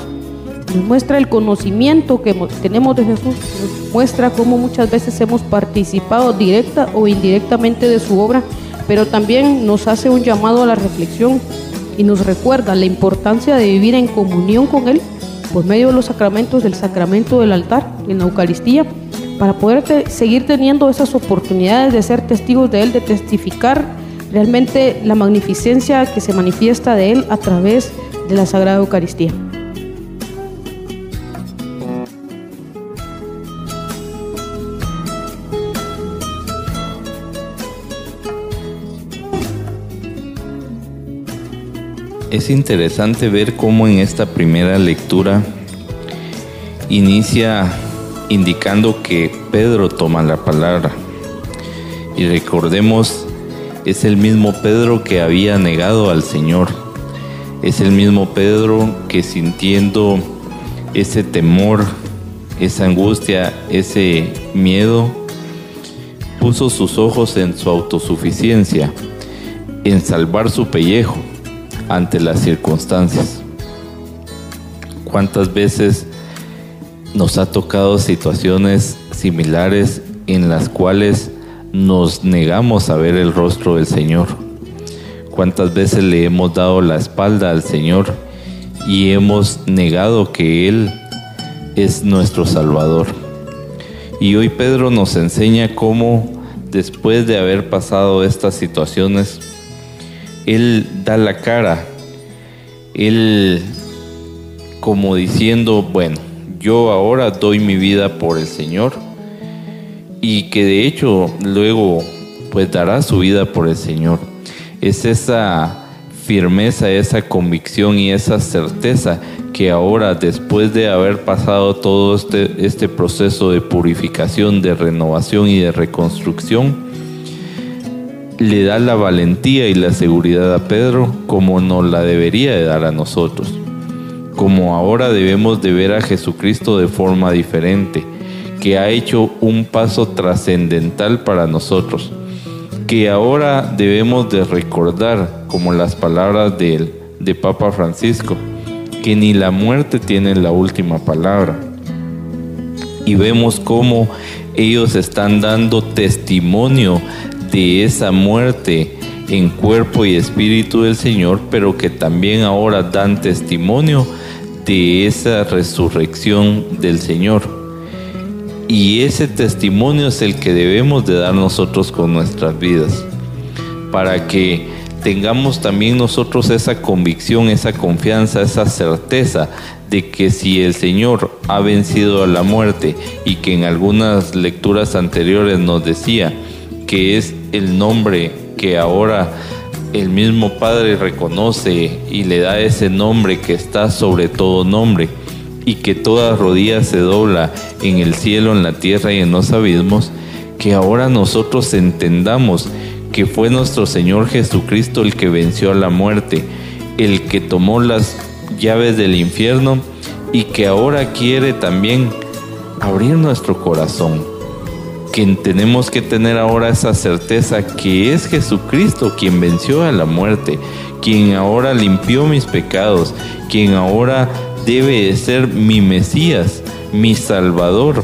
Nos 0.73 0.83
muestra 0.83 1.17
el 1.17 1.29
conocimiento 1.29 2.21
que 2.21 2.33
tenemos 2.61 2.95
de 2.95 3.05
Jesús, 3.05 3.35
nos 3.61 3.93
muestra 3.93 4.31
cómo 4.31 4.57
muchas 4.57 4.89
veces 4.89 5.19
hemos 5.21 5.41
participado 5.41 6.33
directa 6.33 6.89
o 6.93 7.07
indirectamente 7.07 7.87
de 7.87 7.99
su 7.99 8.19
obra, 8.19 8.41
pero 8.87 9.05
también 9.05 9.65
nos 9.65 9.87
hace 9.87 10.09
un 10.09 10.23
llamado 10.23 10.63
a 10.63 10.65
la 10.65 10.75
reflexión 10.75 11.39
y 11.97 12.03
nos 12.03 12.25
recuerda 12.25 12.75
la 12.75 12.85
importancia 12.85 13.55
de 13.55 13.65
vivir 13.65 13.95
en 13.95 14.07
comunión 14.07 14.65
con 14.65 14.89
Él 14.89 15.01
por 15.53 15.65
medio 15.65 15.87
de 15.87 15.93
los 15.93 16.05
sacramentos, 16.05 16.63
del 16.63 16.73
sacramento 16.73 17.39
del 17.39 17.53
altar, 17.53 17.87
en 18.09 18.17
la 18.17 18.25
Eucaristía, 18.25 18.85
para 19.39 19.53
poder 19.53 20.09
seguir 20.09 20.45
teniendo 20.45 20.89
esas 20.89 21.13
oportunidades 21.15 21.93
de 21.93 22.01
ser 22.01 22.21
testigos 22.21 22.71
de 22.71 22.83
Él, 22.83 22.93
de 22.93 23.01
testificar 23.01 23.85
realmente 24.31 25.01
la 25.03 25.15
magnificencia 25.15 26.05
que 26.05 26.21
se 26.21 26.33
manifiesta 26.33 26.95
de 26.95 27.11
Él 27.11 27.25
a 27.29 27.37
través 27.37 27.91
de 28.29 28.35
la 28.35 28.45
Sagrada 28.45 28.77
Eucaristía. 28.77 29.31
Es 42.31 42.49
interesante 42.49 43.29
ver 43.29 43.55
cómo 43.55 43.87
en 43.87 43.99
esta 43.99 44.25
primera 44.25 44.77
lectura 44.77 45.41
inicia 46.89 47.71
indicando 48.29 49.01
que 49.01 49.31
Pedro 49.51 49.89
toma 49.89 50.23
la 50.23 50.37
palabra. 50.37 50.91
Y 52.17 52.27
recordemos 52.27 53.25
es 53.85 54.03
el 54.03 54.17
mismo 54.17 54.53
Pedro 54.61 55.03
que 55.03 55.21
había 55.21 55.57
negado 55.59 56.09
al 56.09 56.23
Señor. 56.23 56.69
Es 57.61 57.81
el 57.81 57.91
mismo 57.91 58.33
Pedro 58.33 58.89
que 59.07 59.21
sintiendo 59.21 60.19
ese 60.93 61.23
temor, 61.23 61.85
esa 62.59 62.85
angustia, 62.85 63.53
ese 63.69 64.33
miedo, 64.53 65.09
puso 66.39 66.69
sus 66.69 66.97
ojos 66.97 67.37
en 67.37 67.57
su 67.57 67.69
autosuficiencia, 67.69 68.91
en 69.83 70.01
salvar 70.01 70.49
su 70.49 70.67
pellejo 70.67 71.17
ante 71.89 72.19
las 72.19 72.39
circunstancias. 72.39 73.41
¿Cuántas 75.03 75.53
veces 75.53 76.07
nos 77.15 77.37
ha 77.37 77.45
tocado 77.45 77.97
situaciones 77.97 78.97
similares 79.11 80.01
en 80.27 80.49
las 80.49 80.67
cuales 80.67 81.31
nos 81.71 82.25
negamos 82.25 82.89
a 82.89 82.97
ver 82.97 83.15
el 83.15 83.33
rostro 83.33 83.77
del 83.77 83.87
Señor. 83.87 84.27
¿Cuántas 85.31 85.73
veces 85.73 86.03
le 86.03 86.25
hemos 86.25 86.53
dado 86.53 86.81
la 86.81 86.97
espalda 86.97 87.51
al 87.51 87.63
Señor 87.63 88.13
y 88.85 89.11
hemos 89.11 89.61
negado 89.65 90.33
que 90.33 90.67
Él 90.67 90.91
es 91.77 92.03
nuestro 92.03 92.45
Salvador? 92.45 93.07
Y 94.19 94.35
hoy 94.35 94.49
Pedro 94.49 94.91
nos 94.91 95.15
enseña 95.15 95.73
cómo 95.73 96.29
después 96.69 97.27
de 97.27 97.37
haber 97.37 97.69
pasado 97.69 98.25
estas 98.25 98.55
situaciones, 98.55 99.39
Él 100.45 100.85
da 101.05 101.15
la 101.15 101.37
cara, 101.37 101.85
Él 102.93 103.63
como 104.81 105.15
diciendo, 105.15 105.81
bueno, 105.81 106.24
yo 106.65 106.89
ahora 106.89 107.29
doy 107.29 107.59
mi 107.59 107.75
vida 107.75 108.17
por 108.17 108.39
el 108.39 108.47
Señor 108.47 108.93
y 110.19 110.49
que 110.49 110.65
de 110.65 110.87
hecho 110.87 111.29
luego 111.43 112.03
pues 112.49 112.71
dará 112.71 113.03
su 113.03 113.19
vida 113.19 113.45
por 113.45 113.67
el 113.67 113.75
Señor. 113.75 114.17
Es 114.81 115.05
esa 115.05 115.85
firmeza, 116.25 116.89
esa 116.89 117.21
convicción 117.21 117.99
y 117.99 118.11
esa 118.11 118.39
certeza 118.39 119.21
que 119.53 119.69
ahora 119.69 120.15
después 120.15 120.73
de 120.73 120.89
haber 120.89 121.23
pasado 121.23 121.75
todo 121.75 122.15
este, 122.15 122.55
este 122.65 122.89
proceso 122.89 123.51
de 123.51 123.61
purificación, 123.61 124.63
de 124.63 124.73
renovación 124.73 125.47
y 125.47 125.59
de 125.59 125.71
reconstrucción, 125.71 126.83
le 128.39 128.63
da 128.63 128.79
la 128.79 128.95
valentía 128.95 129.67
y 129.67 129.75
la 129.75 129.93
seguridad 129.93 130.55
a 130.55 130.67
Pedro 130.67 131.13
como 131.27 131.61
nos 131.61 131.85
la 131.85 132.01
debería 132.01 132.55
de 132.55 132.63
dar 132.63 132.85
a 132.85 132.91
nosotros. 132.91 133.53
Como 134.35 134.75
ahora 134.75 135.09
debemos 135.09 135.61
de 135.61 135.71
ver 135.71 135.93
a 135.93 136.01
Jesucristo 136.01 136.77
de 136.77 136.87
forma 136.87 137.31
diferente 137.31 138.03
que 138.59 138.77
ha 138.79 138.89
hecho 138.89 139.29
un 139.41 139.65
paso 139.65 140.07
trascendental 140.07 141.19
para 141.23 141.45
nosotros, 141.45 142.11
que 142.87 143.09
ahora 143.09 143.73
debemos 143.77 144.29
de 144.31 144.43
recordar, 144.43 145.45
como 145.47 145.71
las 145.71 145.95
palabras 145.95 146.57
de, 146.57 146.91
de 147.19 147.35
Papa 147.35 147.71
Francisco, 147.71 148.35
que 149.03 149.15
ni 149.15 149.33
la 149.35 149.51
muerte 149.51 149.99
tiene 149.99 150.33
la 150.33 150.51
última 150.51 150.97
palabra. 150.97 151.59
Y 153.05 153.13
vemos 153.13 153.59
cómo 153.59 154.09
ellos 154.55 154.95
están 154.95 155.41
dando 155.41 155.83
testimonio 155.83 156.99
de 157.51 157.83
esa 157.83 158.11
muerte 158.11 158.97
en 159.29 159.49
cuerpo 159.49 160.05
y 160.05 160.15
espíritu 160.15 160.81
del 160.81 160.95
Señor, 160.95 161.39
pero 161.51 161.77
que 161.77 161.91
también 161.91 162.41
ahora 162.41 162.81
dan 162.81 163.21
testimonio 163.21 164.07
de 164.65 165.05
esa 165.05 165.43
resurrección 165.43 166.79
del 166.81 166.99
Señor. 166.99 167.43
Y 168.67 169.01
ese 169.01 169.27
testimonio 169.27 170.07
es 170.07 170.21
el 170.21 170.35
que 170.35 170.53
debemos 170.53 171.05
de 171.05 171.15
dar 171.15 171.35
nosotros 171.35 171.91
con 171.91 172.13
nuestras 172.13 172.57
vidas, 172.57 173.05
para 173.91 174.27
que 174.27 174.67
tengamos 175.03 175.61
también 175.61 175.97
nosotros 175.97 176.49
esa 176.49 176.81
convicción, 176.81 177.49
esa 177.49 177.73
confianza, 177.73 178.41
esa 178.41 178.65
certeza 178.65 179.49
de 179.89 180.09
que 180.09 180.31
si 180.31 180.63
el 180.63 180.73
Señor 180.73 181.39
ha 181.47 181.59
vencido 181.59 182.23
a 182.23 182.27
la 182.27 182.41
muerte 182.41 182.95
y 183.23 183.35
que 183.35 183.53
en 183.53 183.65
algunas 183.65 184.33
lecturas 184.33 184.95
anteriores 184.95 185.59
nos 185.59 185.85
decía 185.85 186.33
que 186.87 187.17
es 187.17 187.35
el 187.51 187.77
nombre 187.77 188.31
que 188.57 188.79
ahora 188.79 189.31
el 189.99 190.09
mismo 190.09 190.59
Padre 190.59 190.97
reconoce 190.97 191.99
y 192.11 192.25
le 192.25 192.39
da 192.39 192.59
ese 192.59 192.89
nombre 192.89 193.39
que 193.39 193.53
está 193.53 193.89
sobre 193.89 194.27
todo 194.27 194.65
nombre, 194.65 195.07
y 195.65 195.75
que 195.75 195.95
toda 195.95 196.35
rodilla 196.35 196.83
se 196.83 196.99
dobla 196.99 197.51
en 197.81 197.99
el 197.99 198.13
cielo, 198.13 198.51
en 198.51 198.61
la 198.61 198.73
tierra 198.73 199.13
y 199.13 199.19
en 199.19 199.31
los 199.31 199.51
abismos, 199.51 200.11
que 200.59 200.73
ahora 200.73 201.09
nosotros 201.09 201.73
entendamos 201.73 202.67
que 203.11 203.25
fue 203.25 203.49
nuestro 203.49 203.85
Señor 203.85 204.27
Jesucristo 204.27 205.01
el 205.01 205.15
que 205.15 205.29
venció 205.29 205.71
a 205.71 205.75
la 205.75 205.89
muerte, 205.89 206.43
el 206.97 207.23
que 207.23 207.39
tomó 207.39 207.79
las 207.79 208.17
llaves 208.59 208.97
del 208.97 209.15
infierno 209.15 209.79
y 210.33 210.43
que 210.43 210.67
ahora 210.67 211.13
quiere 211.13 211.53
también 211.53 212.09
abrir 212.81 213.15
nuestro 213.15 213.61
corazón. 213.63 214.34
Que 215.15 215.25
tenemos 215.41 215.89
que 215.89 216.01
tener 216.01 216.37
ahora 216.37 216.67
esa 216.67 216.93
certeza 216.93 217.65
que 217.65 218.11
es 218.11 218.27
Jesucristo 218.27 219.15
quien 219.17 219.39
venció 219.39 219.85
a 219.85 219.93
la 219.93 220.03
muerte, 220.03 220.59
quien 221.01 221.35
ahora 221.35 221.73
limpió 221.73 222.27
mis 222.27 222.43
pecados, 222.43 223.13
quien 223.49 223.75
ahora 223.75 224.29
debe 224.65 225.15
ser 225.15 225.47
mi 225.47 225.79
Mesías, 225.79 226.61
mi 226.91 227.15
Salvador. 227.15 228.03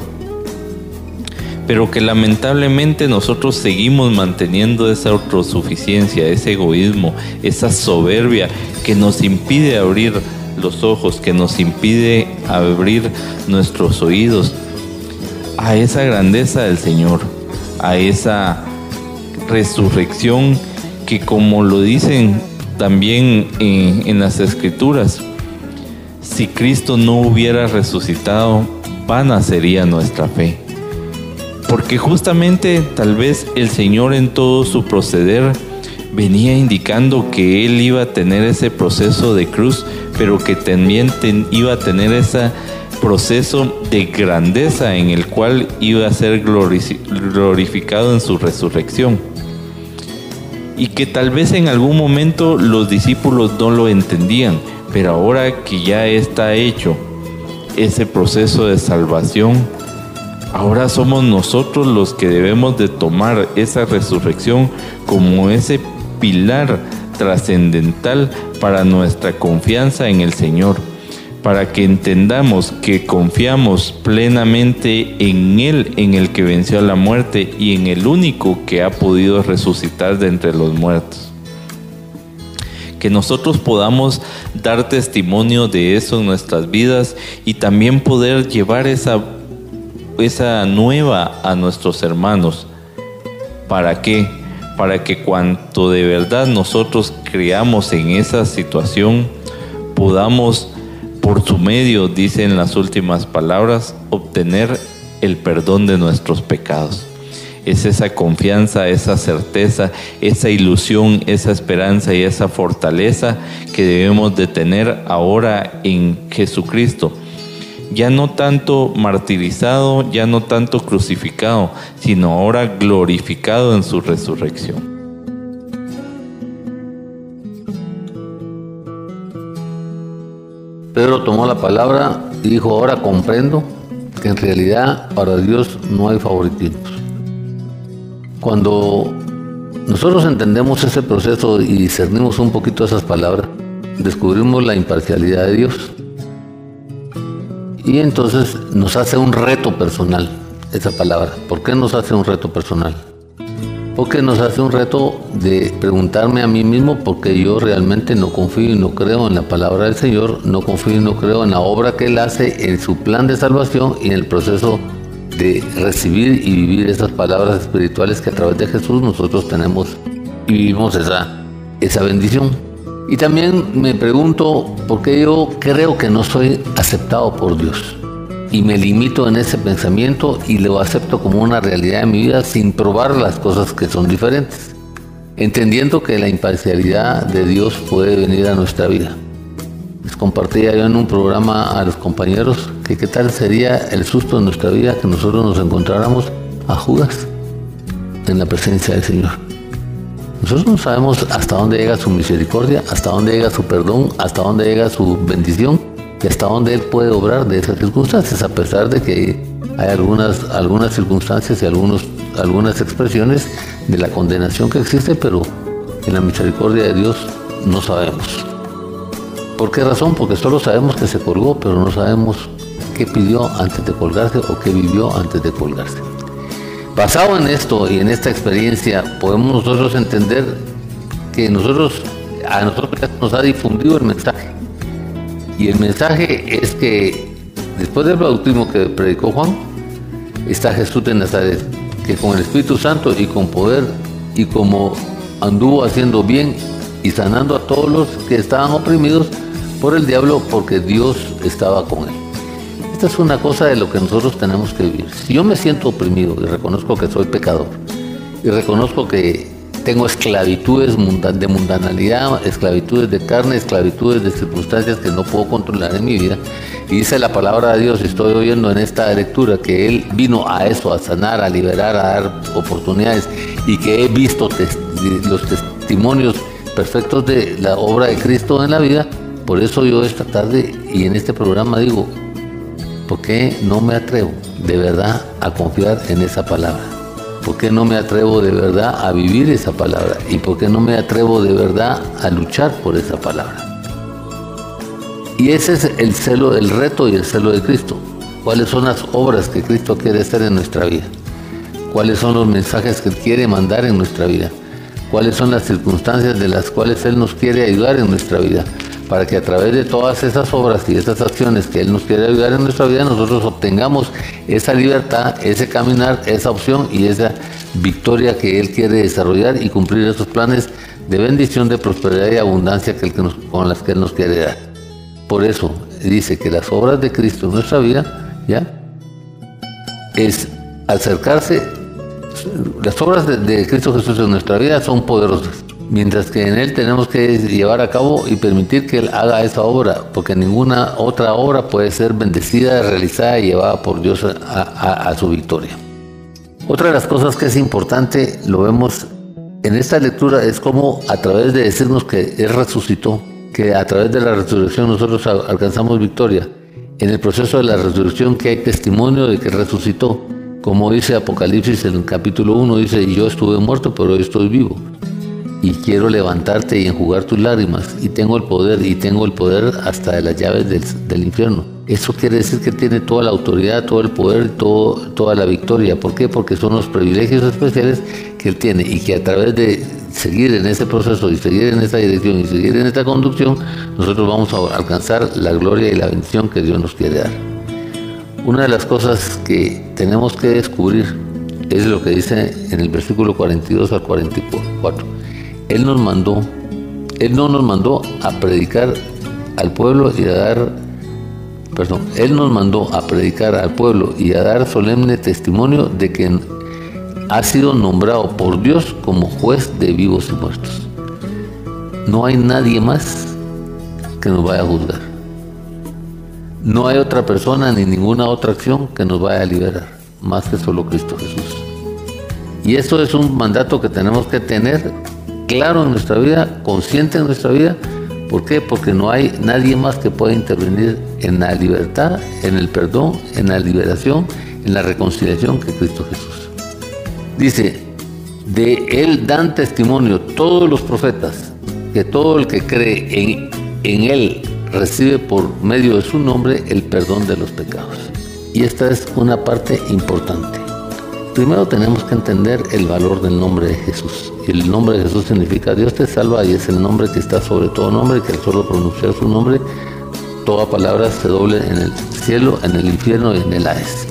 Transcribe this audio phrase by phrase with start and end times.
[1.67, 7.13] Pero que lamentablemente nosotros seguimos manteniendo esa autosuficiencia, ese egoísmo,
[7.43, 8.47] esa soberbia
[8.85, 10.13] que nos impide abrir
[10.55, 13.11] los ojos, que nos impide abrir
[13.49, 14.53] nuestros oídos
[15.61, 17.21] a esa grandeza del Señor,
[17.79, 18.63] a esa
[19.47, 20.57] resurrección
[21.05, 22.41] que como lo dicen
[22.77, 25.21] también en, en las escrituras,
[26.21, 28.65] si Cristo no hubiera resucitado,
[29.07, 30.57] vana sería nuestra fe.
[31.67, 35.53] porque justamente tal vez el Señor en todo su proceder
[36.11, 39.85] venía indicando que Él iba a tener ese proceso de cruz,
[40.17, 41.11] pero que también
[41.51, 42.51] iba a tener ese
[43.01, 49.19] proceso de grandeza en el cual iba a ser glorificado en su resurrección.
[50.77, 54.59] Y que tal vez en algún momento los discípulos no lo entendían,
[54.93, 56.95] pero ahora que ya está hecho
[57.75, 59.55] ese proceso de salvación,
[60.53, 64.69] ahora somos nosotros los que debemos de tomar esa resurrección
[65.05, 65.79] como ese
[66.19, 66.79] pilar
[67.17, 68.29] trascendental
[68.59, 70.77] para nuestra confianza en el Señor,
[71.43, 77.75] para que entendamos que confiamos plenamente en Él, en el que venció la muerte y
[77.75, 81.31] en el único que ha podido resucitar de entre los muertos.
[82.99, 84.21] Que nosotros podamos
[84.53, 89.19] dar testimonio de eso en nuestras vidas y también poder llevar esa,
[90.19, 92.67] esa nueva a nuestros hermanos.
[93.67, 94.27] ¿Para qué?
[94.81, 99.27] para que cuanto de verdad nosotros creamos en esa situación,
[99.93, 100.69] podamos
[101.21, 104.79] por su medio, dicen las últimas palabras, obtener
[105.21, 107.05] el perdón de nuestros pecados.
[107.63, 113.37] Es esa confianza, esa certeza, esa ilusión, esa esperanza y esa fortaleza
[113.73, 117.13] que debemos de tener ahora en Jesucristo
[117.93, 124.90] ya no tanto martirizado, ya no tanto crucificado, sino ahora glorificado en su resurrección.
[130.93, 133.63] Pedro tomó la palabra y dijo, ahora comprendo
[134.21, 136.91] que en realidad para Dios no hay favoritismos.
[138.41, 139.13] Cuando
[139.87, 143.47] nosotros entendemos ese proceso y discernimos un poquito esas palabras,
[143.99, 145.91] descubrimos la imparcialidad de Dios
[147.83, 150.29] y entonces nos hace un reto personal,
[150.73, 151.31] esa palabra.
[151.47, 153.10] ¿Por qué nos hace un reto personal?
[154.01, 158.71] Porque nos hace un reto de preguntarme a mí mismo porque yo realmente no confío
[158.71, 161.59] y no creo en la palabra del Señor, no confío y no creo en la
[161.59, 164.79] obra que Él hace, en su plan de salvación y en el proceso
[165.37, 169.95] de recibir y vivir esas palabras espirituales que a través de Jesús nosotros tenemos
[170.47, 171.45] y vivimos esa,
[171.79, 172.49] esa bendición.
[173.07, 178.00] Y también me pregunto por qué yo creo que no soy aceptado por Dios.
[178.51, 182.43] Y me limito en ese pensamiento y lo acepto como una realidad de mi vida
[182.43, 184.75] sin probar las cosas que son diferentes.
[185.37, 189.15] Entendiendo que la imparcialidad de Dios puede venir a nuestra vida.
[190.03, 194.39] Les compartía yo en un programa a los compañeros que qué tal sería el susto
[194.39, 196.29] en nuestra vida que nosotros nos encontráramos
[196.67, 197.27] a Judas
[198.27, 199.31] en la presencia del Señor.
[200.41, 204.65] Nosotros no sabemos hasta dónde llega su misericordia, hasta dónde llega su perdón, hasta dónde
[204.65, 205.90] llega su bendición
[206.23, 209.43] y hasta dónde Él puede obrar de esas circunstancias, a pesar de que
[209.77, 212.05] hay algunas, algunas circunstancias y algunos,
[212.37, 213.47] algunas expresiones
[213.87, 215.41] de la condenación que existe, pero
[216.05, 217.17] en la misericordia de Dios
[217.65, 218.45] no sabemos.
[219.57, 220.15] ¿Por qué razón?
[220.15, 222.37] Porque solo sabemos que se colgó, pero no sabemos
[222.95, 225.97] qué pidió antes de colgarse o qué vivió antes de colgarse.
[226.95, 230.45] Basado en esto y en esta experiencia, podemos nosotros entender
[231.33, 232.01] que nosotros,
[232.47, 234.30] a nosotros nos ha difundido el mensaje.
[235.61, 237.23] Y el mensaje es que
[237.77, 239.55] después del bautismo que predicó Juan,
[240.49, 241.59] está Jesús de Nazaret,
[242.03, 243.83] que con el Espíritu Santo y con poder
[244.33, 244.93] y como
[245.39, 246.55] anduvo haciendo bien
[247.03, 249.27] y sanando a todos los que estaban oprimidos
[249.79, 252.15] por el diablo porque Dios estaba con él.
[252.91, 255.11] Esta es una cosa de lo que nosotros tenemos que vivir.
[255.11, 257.67] Si yo me siento oprimido y reconozco que soy pecador
[258.43, 259.47] y reconozco que
[259.83, 266.05] tengo esclavitudes de mundanalidad, esclavitudes de carne, esclavitudes de circunstancias que no puedo controlar en
[266.05, 266.37] mi vida.
[266.89, 270.67] Y dice la palabra de Dios, estoy oyendo en esta lectura que Él vino a
[270.67, 273.27] eso, a sanar, a liberar, a dar oportunidades
[273.67, 274.49] y que he visto
[275.27, 276.35] los testimonios
[276.75, 279.07] perfectos de la obra de Cristo en la vida.
[279.45, 282.07] Por eso yo esta tarde y en este programa digo,
[283.11, 284.31] ¿Por qué no me atrevo
[284.65, 286.90] de verdad a confiar en esa palabra?
[287.45, 290.17] ¿Por qué no me atrevo de verdad a vivir esa palabra?
[290.29, 293.71] ¿Y por qué no me atrevo de verdad a luchar por esa palabra?
[295.39, 297.97] Y ese es el celo, el reto y el celo de Cristo.
[298.43, 301.03] ¿Cuáles son las obras que Cristo quiere hacer en nuestra vida?
[301.91, 304.51] ¿Cuáles son los mensajes que quiere mandar en nuestra vida?
[305.09, 308.63] ¿Cuáles son las circunstancias de las cuales Él nos quiere ayudar en nuestra vida?
[309.11, 312.27] Para que a través de todas esas obras y esas acciones que Él nos quiere
[312.27, 314.09] ayudar en nuestra vida, nosotros obtengamos
[314.47, 317.33] esa libertad, ese caminar, esa opción y esa
[317.73, 320.69] victoria que Él quiere desarrollar y cumplir esos planes
[321.09, 324.57] de bendición, de prosperidad y abundancia que con las que Él nos quiere dar.
[325.27, 328.65] Por eso dice que las obras de Cristo en nuestra vida, ¿ya?
[330.15, 330.47] Es
[330.87, 331.61] acercarse,
[332.81, 337.07] las obras de, Cristo Jesús en nuestra vida son poderosas, mientras que en Él tenemos
[337.07, 341.67] que llevar a cabo y permitir que Él haga esa obra, porque ninguna otra obra
[341.67, 345.77] puede ser bendecida, realizada y llevada por Dios a su victoria.
[346.67, 349.05] Otra de las cosas que es importante, lo vemos
[349.63, 353.21] en esta lectura, es como a través de decirnos que Él resucitó,
[353.53, 356.47] que a través de la resurrección nosotros alcanzamos victoria.
[356.97, 360.25] En el proceso de la resurrección que hay testimonio de que resucitó.
[360.61, 364.77] Como dice Apocalipsis en el capítulo 1, dice, yo estuve muerto, pero hoy estoy vivo.
[365.61, 367.95] Y quiero levantarte y enjugar tus lágrimas.
[368.01, 370.67] Y tengo el poder, y tengo el poder hasta de las llaves
[371.07, 371.63] del, infierno.
[371.87, 375.99] Eso quiere decir que tiene toda la autoridad, todo el poder, todo, toda la victoria.
[375.99, 376.29] ¿Por qué?
[376.29, 378.01] Porque son los privilegios especiales
[378.37, 381.81] que él tiene y que a través de seguir en ese proceso y seguir en
[381.81, 383.57] esa dirección y seguir en esta conducción,
[383.97, 387.31] nosotros vamos a alcanzar la gloria y la bendición que Dios nos quiere dar.
[388.45, 391.05] Una de las cosas que tenemos que descubrir
[391.69, 395.20] es lo que dice en el versículo 42 al 44.
[395.71, 396.41] Él nos mandó,
[397.19, 398.93] Él no nos mandó a predicar
[399.55, 400.69] al pueblo y a dar,
[401.73, 406.39] perdón, Él nos mandó a predicar al pueblo y a dar solemne testimonio de que
[407.29, 410.81] ha sido nombrado por Dios como juez de vivos y muertos.
[412.05, 413.27] No hay nadie más
[414.19, 414.99] que nos vaya a juzgar.
[416.65, 419.87] No hay otra persona ni ninguna otra acción que nos vaya a liberar,
[420.21, 421.55] más que solo Cristo Jesús.
[422.65, 424.91] Y esto es un mandato que tenemos que tener
[425.51, 427.75] claro en nuestra vida, consciente en nuestra vida.
[428.29, 428.61] ¿Por qué?
[428.61, 433.49] Porque no hay nadie más que pueda intervenir en la libertad, en el perdón, en
[433.49, 434.25] la liberación,
[434.65, 436.49] en la reconciliación que Cristo Jesús.
[437.37, 437.79] Dice,
[438.45, 441.51] de él dan testimonio todos los profetas,
[441.93, 443.49] que todo el que cree en,
[443.83, 447.97] en él recibe por medio de su nombre el perdón de los pecados.
[448.53, 450.60] Y esta es una parte importante.
[451.33, 454.33] Primero tenemos que entender el valor del nombre de Jesús.
[454.47, 457.69] El nombre de Jesús significa Dios te salva y es el nombre que está sobre
[457.69, 459.61] todo nombre, que al solo pronunciar su nombre,
[460.45, 464.07] toda palabra se doble en el cielo, en el infierno y en el Hades.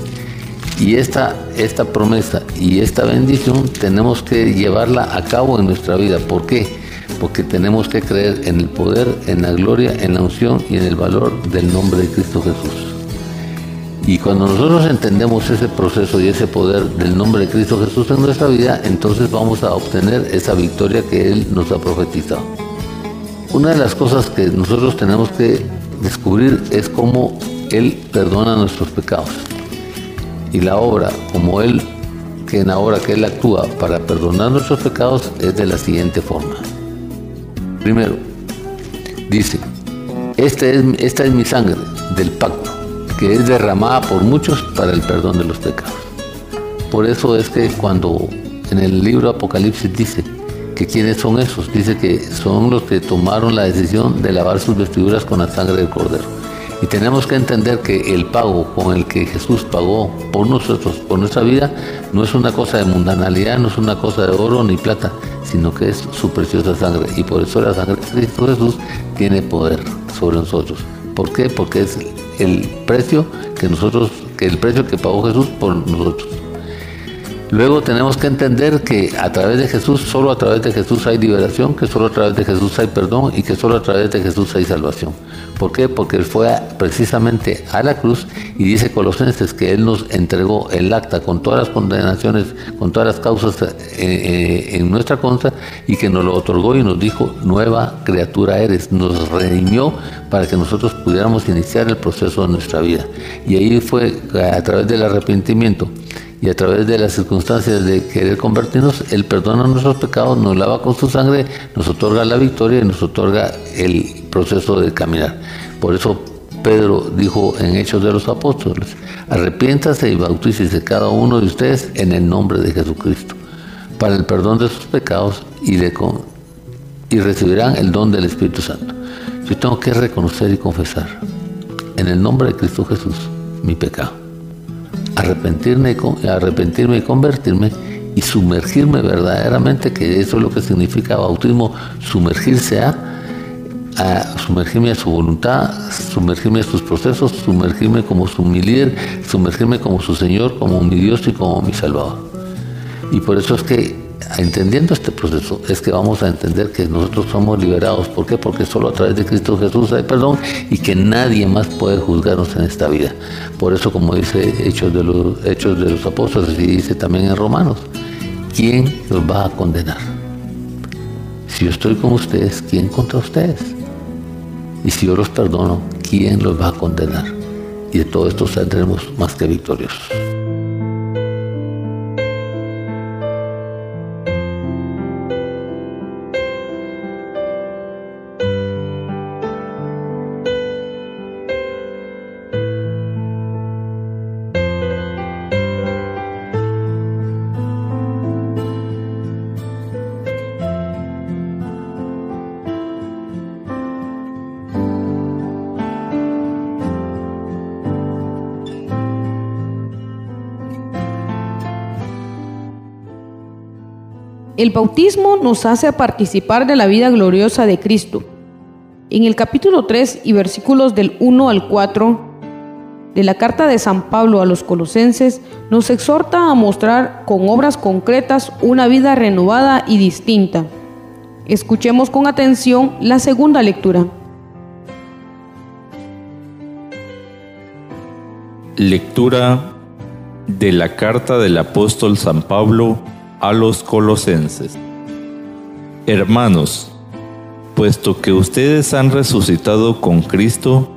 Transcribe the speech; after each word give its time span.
Y 0.80 0.94
esta, 0.96 1.36
esta 1.58 1.84
promesa 1.84 2.42
y 2.58 2.80
esta 2.80 3.04
bendición 3.04 3.68
tenemos 3.68 4.22
que 4.22 4.54
llevarla 4.54 5.14
a 5.14 5.22
cabo 5.22 5.58
en 5.58 5.66
nuestra 5.66 5.96
vida. 5.96 6.18
¿Por 6.20 6.46
qué? 6.46 6.66
Porque 7.20 7.42
tenemos 7.42 7.86
que 7.86 8.00
creer 8.00 8.40
en 8.44 8.60
el 8.60 8.70
poder, 8.70 9.06
en 9.26 9.42
la 9.42 9.52
gloria, 9.52 9.92
en 9.92 10.14
la 10.14 10.22
unción 10.22 10.64
y 10.70 10.78
en 10.78 10.84
el 10.84 10.96
valor 10.96 11.42
del 11.50 11.70
nombre 11.70 12.00
de 12.00 12.08
Cristo 12.08 12.40
Jesús. 12.40 12.89
Y 14.06 14.18
cuando 14.18 14.46
nosotros 14.46 14.86
entendemos 14.86 15.48
ese 15.50 15.68
proceso 15.68 16.20
y 16.20 16.28
ese 16.28 16.46
poder 16.46 16.84
del 16.96 17.16
nombre 17.16 17.46
de 17.46 17.52
Cristo 17.52 17.78
Jesús 17.84 18.10
en 18.10 18.22
nuestra 18.22 18.48
vida, 18.48 18.80
entonces 18.84 19.30
vamos 19.30 19.62
a 19.62 19.74
obtener 19.74 20.28
esa 20.32 20.54
victoria 20.54 21.02
que 21.02 21.30
Él 21.30 21.46
nos 21.52 21.70
ha 21.70 21.78
profetizado. 21.78 22.42
Una 23.52 23.70
de 23.70 23.78
las 23.78 23.94
cosas 23.94 24.30
que 24.30 24.46
nosotros 24.46 24.96
tenemos 24.96 25.28
que 25.30 25.64
descubrir 26.02 26.62
es 26.70 26.88
cómo 26.88 27.38
Él 27.70 28.00
perdona 28.12 28.56
nuestros 28.56 28.88
pecados 28.90 29.30
y 30.52 30.60
la 30.60 30.76
obra 30.76 31.10
como 31.32 31.60
Él, 31.60 31.80
que 32.46 32.60
en 32.60 32.68
la 32.68 32.78
obra 32.78 32.98
que 32.98 33.12
Él 33.12 33.24
actúa 33.24 33.66
para 33.78 33.98
perdonar 34.00 34.50
nuestros 34.50 34.80
pecados 34.80 35.30
es 35.40 35.56
de 35.56 35.66
la 35.66 35.78
siguiente 35.78 36.20
forma. 36.20 36.56
Primero, 37.80 38.16
dice, 39.28 39.58
este 40.36 40.76
es, 40.76 40.84
esta 40.98 41.24
es 41.24 41.32
mi 41.32 41.44
sangre 41.44 41.76
del 42.16 42.30
pacto, 42.30 42.70
que 43.20 43.34
es 43.34 43.46
derramada 43.46 44.00
por 44.00 44.22
muchos 44.22 44.62
para 44.74 44.92
el 44.92 45.02
perdón 45.02 45.36
de 45.36 45.44
los 45.44 45.58
pecados. 45.58 45.92
Por 46.90 47.06
eso 47.06 47.36
es 47.36 47.50
que 47.50 47.68
cuando 47.68 48.28
en 48.70 48.78
el 48.78 49.04
libro 49.04 49.28
Apocalipsis 49.28 49.94
dice 49.94 50.24
que 50.74 50.86
quiénes 50.86 51.18
son 51.18 51.38
esos, 51.38 51.70
dice 51.70 51.98
que 51.98 52.18
son 52.18 52.70
los 52.70 52.82
que 52.84 52.98
tomaron 52.98 53.54
la 53.54 53.64
decisión 53.64 54.22
de 54.22 54.32
lavar 54.32 54.58
sus 54.58 54.74
vestiduras 54.74 55.26
con 55.26 55.40
la 55.40 55.48
sangre 55.48 55.76
del 55.76 55.90
cordero. 55.90 56.24
Y 56.82 56.86
tenemos 56.86 57.26
que 57.26 57.34
entender 57.34 57.80
que 57.80 58.14
el 58.14 58.24
pago 58.24 58.74
con 58.74 58.96
el 58.96 59.04
que 59.04 59.26
Jesús 59.26 59.64
pagó 59.64 60.10
por 60.32 60.46
nosotros, 60.46 60.96
por 60.96 61.18
nuestra 61.18 61.42
vida, 61.42 61.70
no 62.14 62.24
es 62.24 62.34
una 62.34 62.52
cosa 62.52 62.78
de 62.78 62.86
mundanalidad, 62.86 63.58
no 63.58 63.68
es 63.68 63.76
una 63.76 63.96
cosa 63.96 64.26
de 64.26 64.34
oro 64.34 64.64
ni 64.64 64.78
plata, 64.78 65.12
sino 65.44 65.74
que 65.74 65.90
es 65.90 66.08
su 66.12 66.30
preciosa 66.30 66.74
sangre. 66.74 67.06
Y 67.18 67.24
por 67.24 67.42
eso 67.42 67.60
la 67.60 67.74
sangre 67.74 67.96
de 67.96 68.12
Cristo 68.12 68.46
Jesús 68.46 68.76
tiene 69.14 69.42
poder 69.42 69.84
sobre 70.18 70.38
nosotros. 70.38 70.78
¿Por 71.14 71.30
qué? 71.34 71.50
Porque 71.50 71.82
es 71.82 71.98
el 72.40 72.68
precio 72.86 73.26
que 73.58 73.68
nosotros, 73.68 74.10
que 74.36 74.46
el 74.46 74.58
precio 74.58 74.86
que 74.86 74.96
pagó 74.96 75.22
Jesús 75.22 75.46
por 75.46 75.76
nosotros. 75.76 76.28
Luego 77.50 77.82
tenemos 77.82 78.16
que 78.16 78.28
entender 78.28 78.82
que 78.82 79.12
a 79.18 79.32
través 79.32 79.58
de 79.58 79.66
Jesús, 79.66 80.02
solo 80.02 80.30
a 80.30 80.38
través 80.38 80.62
de 80.62 80.72
Jesús 80.72 81.04
hay 81.08 81.18
liberación, 81.18 81.74
que 81.74 81.88
solo 81.88 82.06
a 82.06 82.10
través 82.10 82.36
de 82.36 82.44
Jesús 82.44 82.78
hay 82.78 82.86
perdón 82.86 83.32
y 83.36 83.42
que 83.42 83.56
solo 83.56 83.76
a 83.76 83.82
través 83.82 84.08
de 84.12 84.22
Jesús 84.22 84.54
hay 84.54 84.64
salvación. 84.64 85.12
¿Por 85.58 85.72
qué? 85.72 85.88
Porque 85.88 86.16
Él 86.16 86.24
fue 86.24 86.56
precisamente 86.78 87.64
a 87.72 87.82
la 87.82 87.94
cruz 87.96 88.28
y 88.56 88.64
dice 88.64 88.92
Colosenses 88.92 89.52
que 89.52 89.72
Él 89.72 89.84
nos 89.84 90.06
entregó 90.10 90.70
el 90.70 90.92
acta 90.92 91.20
con 91.20 91.42
todas 91.42 91.66
las 91.66 91.68
condenaciones, 91.70 92.46
con 92.78 92.92
todas 92.92 93.08
las 93.08 93.20
causas 93.20 93.60
eh, 93.62 93.68
eh, 93.98 94.76
en 94.76 94.88
nuestra 94.88 95.16
contra 95.16 95.52
y 95.88 95.96
que 95.96 96.08
nos 96.08 96.24
lo 96.24 96.34
otorgó 96.34 96.76
y 96.76 96.84
nos 96.84 97.00
dijo, 97.00 97.34
nueva 97.42 97.96
criatura 98.04 98.60
eres, 98.60 98.92
nos 98.92 99.28
redimió 99.28 99.92
para 100.30 100.46
que 100.46 100.56
nosotros 100.56 100.94
pudiéramos 100.94 101.48
iniciar 101.48 101.88
el 101.88 101.96
proceso 101.96 102.42
de 102.42 102.48
nuestra 102.52 102.80
vida. 102.80 103.04
Y 103.44 103.56
ahí 103.56 103.80
fue 103.80 104.14
a 104.54 104.62
través 104.62 104.86
del 104.86 105.02
arrepentimiento 105.02 105.90
y 106.42 106.48
a 106.48 106.56
través 106.56 106.86
de 106.86 106.98
las 106.98 107.12
circunstancias 107.12 107.84
de 107.84 108.06
querer 108.06 108.38
convertirnos, 108.38 109.12
Él 109.12 109.24
perdona 109.24 109.64
nuestros 109.64 109.96
pecados, 109.96 110.38
nos 110.38 110.56
lava 110.56 110.80
con 110.80 110.94
su 110.94 111.08
sangre, 111.08 111.44
nos 111.76 111.86
otorga 111.88 112.24
la 112.24 112.36
victoria 112.36 112.80
y 112.80 112.84
nos 112.84 113.02
otorga 113.02 113.52
el 113.76 114.24
proceso 114.30 114.80
de 114.80 114.92
caminar. 114.94 115.38
Por 115.80 115.94
eso 115.94 116.22
Pedro 116.62 117.10
dijo 117.14 117.54
en 117.58 117.76
Hechos 117.76 118.02
de 118.02 118.12
los 118.12 118.26
Apóstoles, 118.28 118.96
arrepiéntase 119.28 120.10
y 120.10 120.16
bautícese 120.16 120.82
cada 120.82 121.08
uno 121.08 121.40
de 121.40 121.46
ustedes 121.46 121.90
en 121.94 122.12
el 122.12 122.26
nombre 122.26 122.58
de 122.60 122.72
Jesucristo, 122.72 123.34
para 123.98 124.16
el 124.16 124.24
perdón 124.24 124.58
de 124.58 124.68
sus 124.68 124.86
pecados 124.86 125.42
y, 125.62 125.76
y 125.76 127.20
recibirán 127.20 127.76
el 127.76 127.92
don 127.92 128.10
del 128.10 128.24
Espíritu 128.24 128.62
Santo. 128.62 128.94
Yo 129.46 129.56
tengo 129.58 129.78
que 129.78 129.92
reconocer 129.92 130.52
y 130.52 130.56
confesar 130.56 131.20
en 131.96 132.06
el 132.08 132.22
nombre 132.22 132.48
de 132.48 132.56
Cristo 132.56 132.84
Jesús 132.84 133.14
mi 133.62 133.74
pecado. 133.74 134.19
Arrepentirme, 135.20 135.96
arrepentirme 136.28 136.98
y 136.98 137.02
convertirme 137.02 137.70
y 138.14 138.22
sumergirme 138.22 139.02
verdaderamente, 139.02 139.92
que 139.92 140.20
eso 140.20 140.36
es 140.36 140.42
lo 140.42 140.50
que 140.50 140.60
significa 140.60 141.16
bautismo, 141.16 141.74
sumergirse 142.00 142.80
a 142.80 143.10
a 144.00 144.38
sumergirme 144.38 144.90
a 144.90 144.94
su 144.94 145.10
voluntad, 145.10 145.70
sumergirme 145.90 146.60
a 146.60 146.62
sus 146.62 146.80
procesos, 146.80 147.32
sumergirme 147.32 148.02
como 148.02 148.26
su 148.26 148.42
mi 148.42 148.62
líder, 148.62 148.96
sumergirme 149.28 149.78
como 149.78 150.00
su 150.00 150.14
Señor, 150.14 150.58
como 150.58 150.80
mi 150.80 150.96
Dios 150.96 151.26
y 151.26 151.32
como 151.32 151.60
mi 151.60 151.72
Salvador. 151.72 152.30
Y 153.12 153.20
por 153.20 153.36
eso 153.36 153.54
es 153.54 153.62
que 153.62 153.99
entendiendo 154.38 154.94
este 154.94 155.10
proceso 155.10 155.60
es 155.68 155.80
que 155.80 155.90
vamos 155.90 156.22
a 156.22 156.28
entender 156.28 156.72
que 156.72 156.86
nosotros 156.86 157.26
somos 157.30 157.58
liberados. 157.58 158.08
¿Por 158.08 158.26
qué? 158.26 158.38
Porque 158.38 158.64
solo 158.64 158.88
a 158.88 158.92
través 158.92 159.16
de 159.16 159.24
Cristo 159.24 159.58
Jesús 159.58 159.92
hay 159.92 160.02
perdón 160.02 160.38
y 160.70 160.78
que 160.78 160.94
nadie 160.94 161.46
más 161.46 161.66
puede 161.66 161.98
juzgarnos 161.98 162.54
en 162.56 162.62
esta 162.62 162.88
vida. 162.88 163.12
Por 163.58 163.72
eso, 163.72 163.92
como 163.92 164.14
dice 164.14 164.54
Hechos 164.66 164.92
de 164.92 165.04
los, 165.04 165.44
Hechos 165.44 165.78
de 165.78 165.90
los 165.90 166.06
Apóstoles 166.06 166.58
y 166.58 166.66
dice 166.66 166.94
también 166.94 167.26
en 167.26 167.36
Romanos, 167.36 167.78
¿quién 168.54 169.02
los 169.10 169.22
va 169.28 169.46
a 169.46 169.50
condenar? 169.50 169.98
Si 171.48 171.64
yo 171.64 171.70
estoy 171.70 171.94
con 171.96 172.12
ustedes, 172.12 172.62
¿quién 172.62 172.88
contra 172.88 173.18
ustedes? 173.18 173.60
Y 174.84 174.90
si 174.90 175.06
yo 175.06 175.16
los 175.16 175.28
perdono, 175.28 175.80
¿quién 176.08 176.42
los 176.42 176.60
va 176.60 176.68
a 176.68 176.72
condenar? 176.72 177.26
Y 177.92 177.98
de 177.98 178.04
todo 178.04 178.28
esto 178.28 178.46
saldremos 178.46 179.02
más 179.18 179.34
que 179.34 179.46
victoriosos. 179.46 180.39
El 214.60 214.72
bautismo 214.72 215.38
nos 215.38 215.64
hace 215.64 215.90
participar 215.90 216.66
de 216.66 216.76
la 216.76 216.86
vida 216.86 217.08
gloriosa 217.08 217.64
de 217.64 217.80
Cristo. 217.80 218.22
En 219.08 219.24
el 219.24 219.34
capítulo 219.34 219.86
3 219.86 220.20
y 220.24 220.34
versículos 220.34 220.94
del 220.94 221.16
1 221.18 221.48
al 221.48 221.66
4 221.66 222.20
de 223.14 223.24
la 223.24 223.36
carta 223.36 223.66
de 223.66 223.78
San 223.78 224.10
Pablo 224.10 224.42
a 224.42 224.44
los 224.44 224.62
colosenses 224.62 225.40
nos 225.70 225.88
exhorta 225.88 226.50
a 226.50 226.54
mostrar 226.54 227.22
con 227.24 227.48
obras 227.48 227.78
concretas 227.78 228.52
una 228.60 228.86
vida 228.86 229.14
renovada 229.14 229.82
y 229.88 229.96
distinta. 229.96 230.66
Escuchemos 231.46 232.10
con 232.10 232.26
atención 232.26 232.96
la 233.00 233.18
segunda 233.18 233.62
lectura. 233.62 234.08
Lectura 238.76 239.72
de 240.46 240.72
la 240.72 240.96
carta 240.96 241.38
del 241.38 241.56
apóstol 241.56 242.18
San 242.18 242.42
Pablo 242.42 242.98
a 243.40 243.52
los 243.52 243.82
colosenses. 243.82 244.78
Hermanos, 246.06 246.92
puesto 247.74 248.20
que 248.20 248.32
ustedes 248.32 248.92
han 248.92 249.10
resucitado 249.10 250.00
con 250.00 250.20
Cristo, 250.20 250.88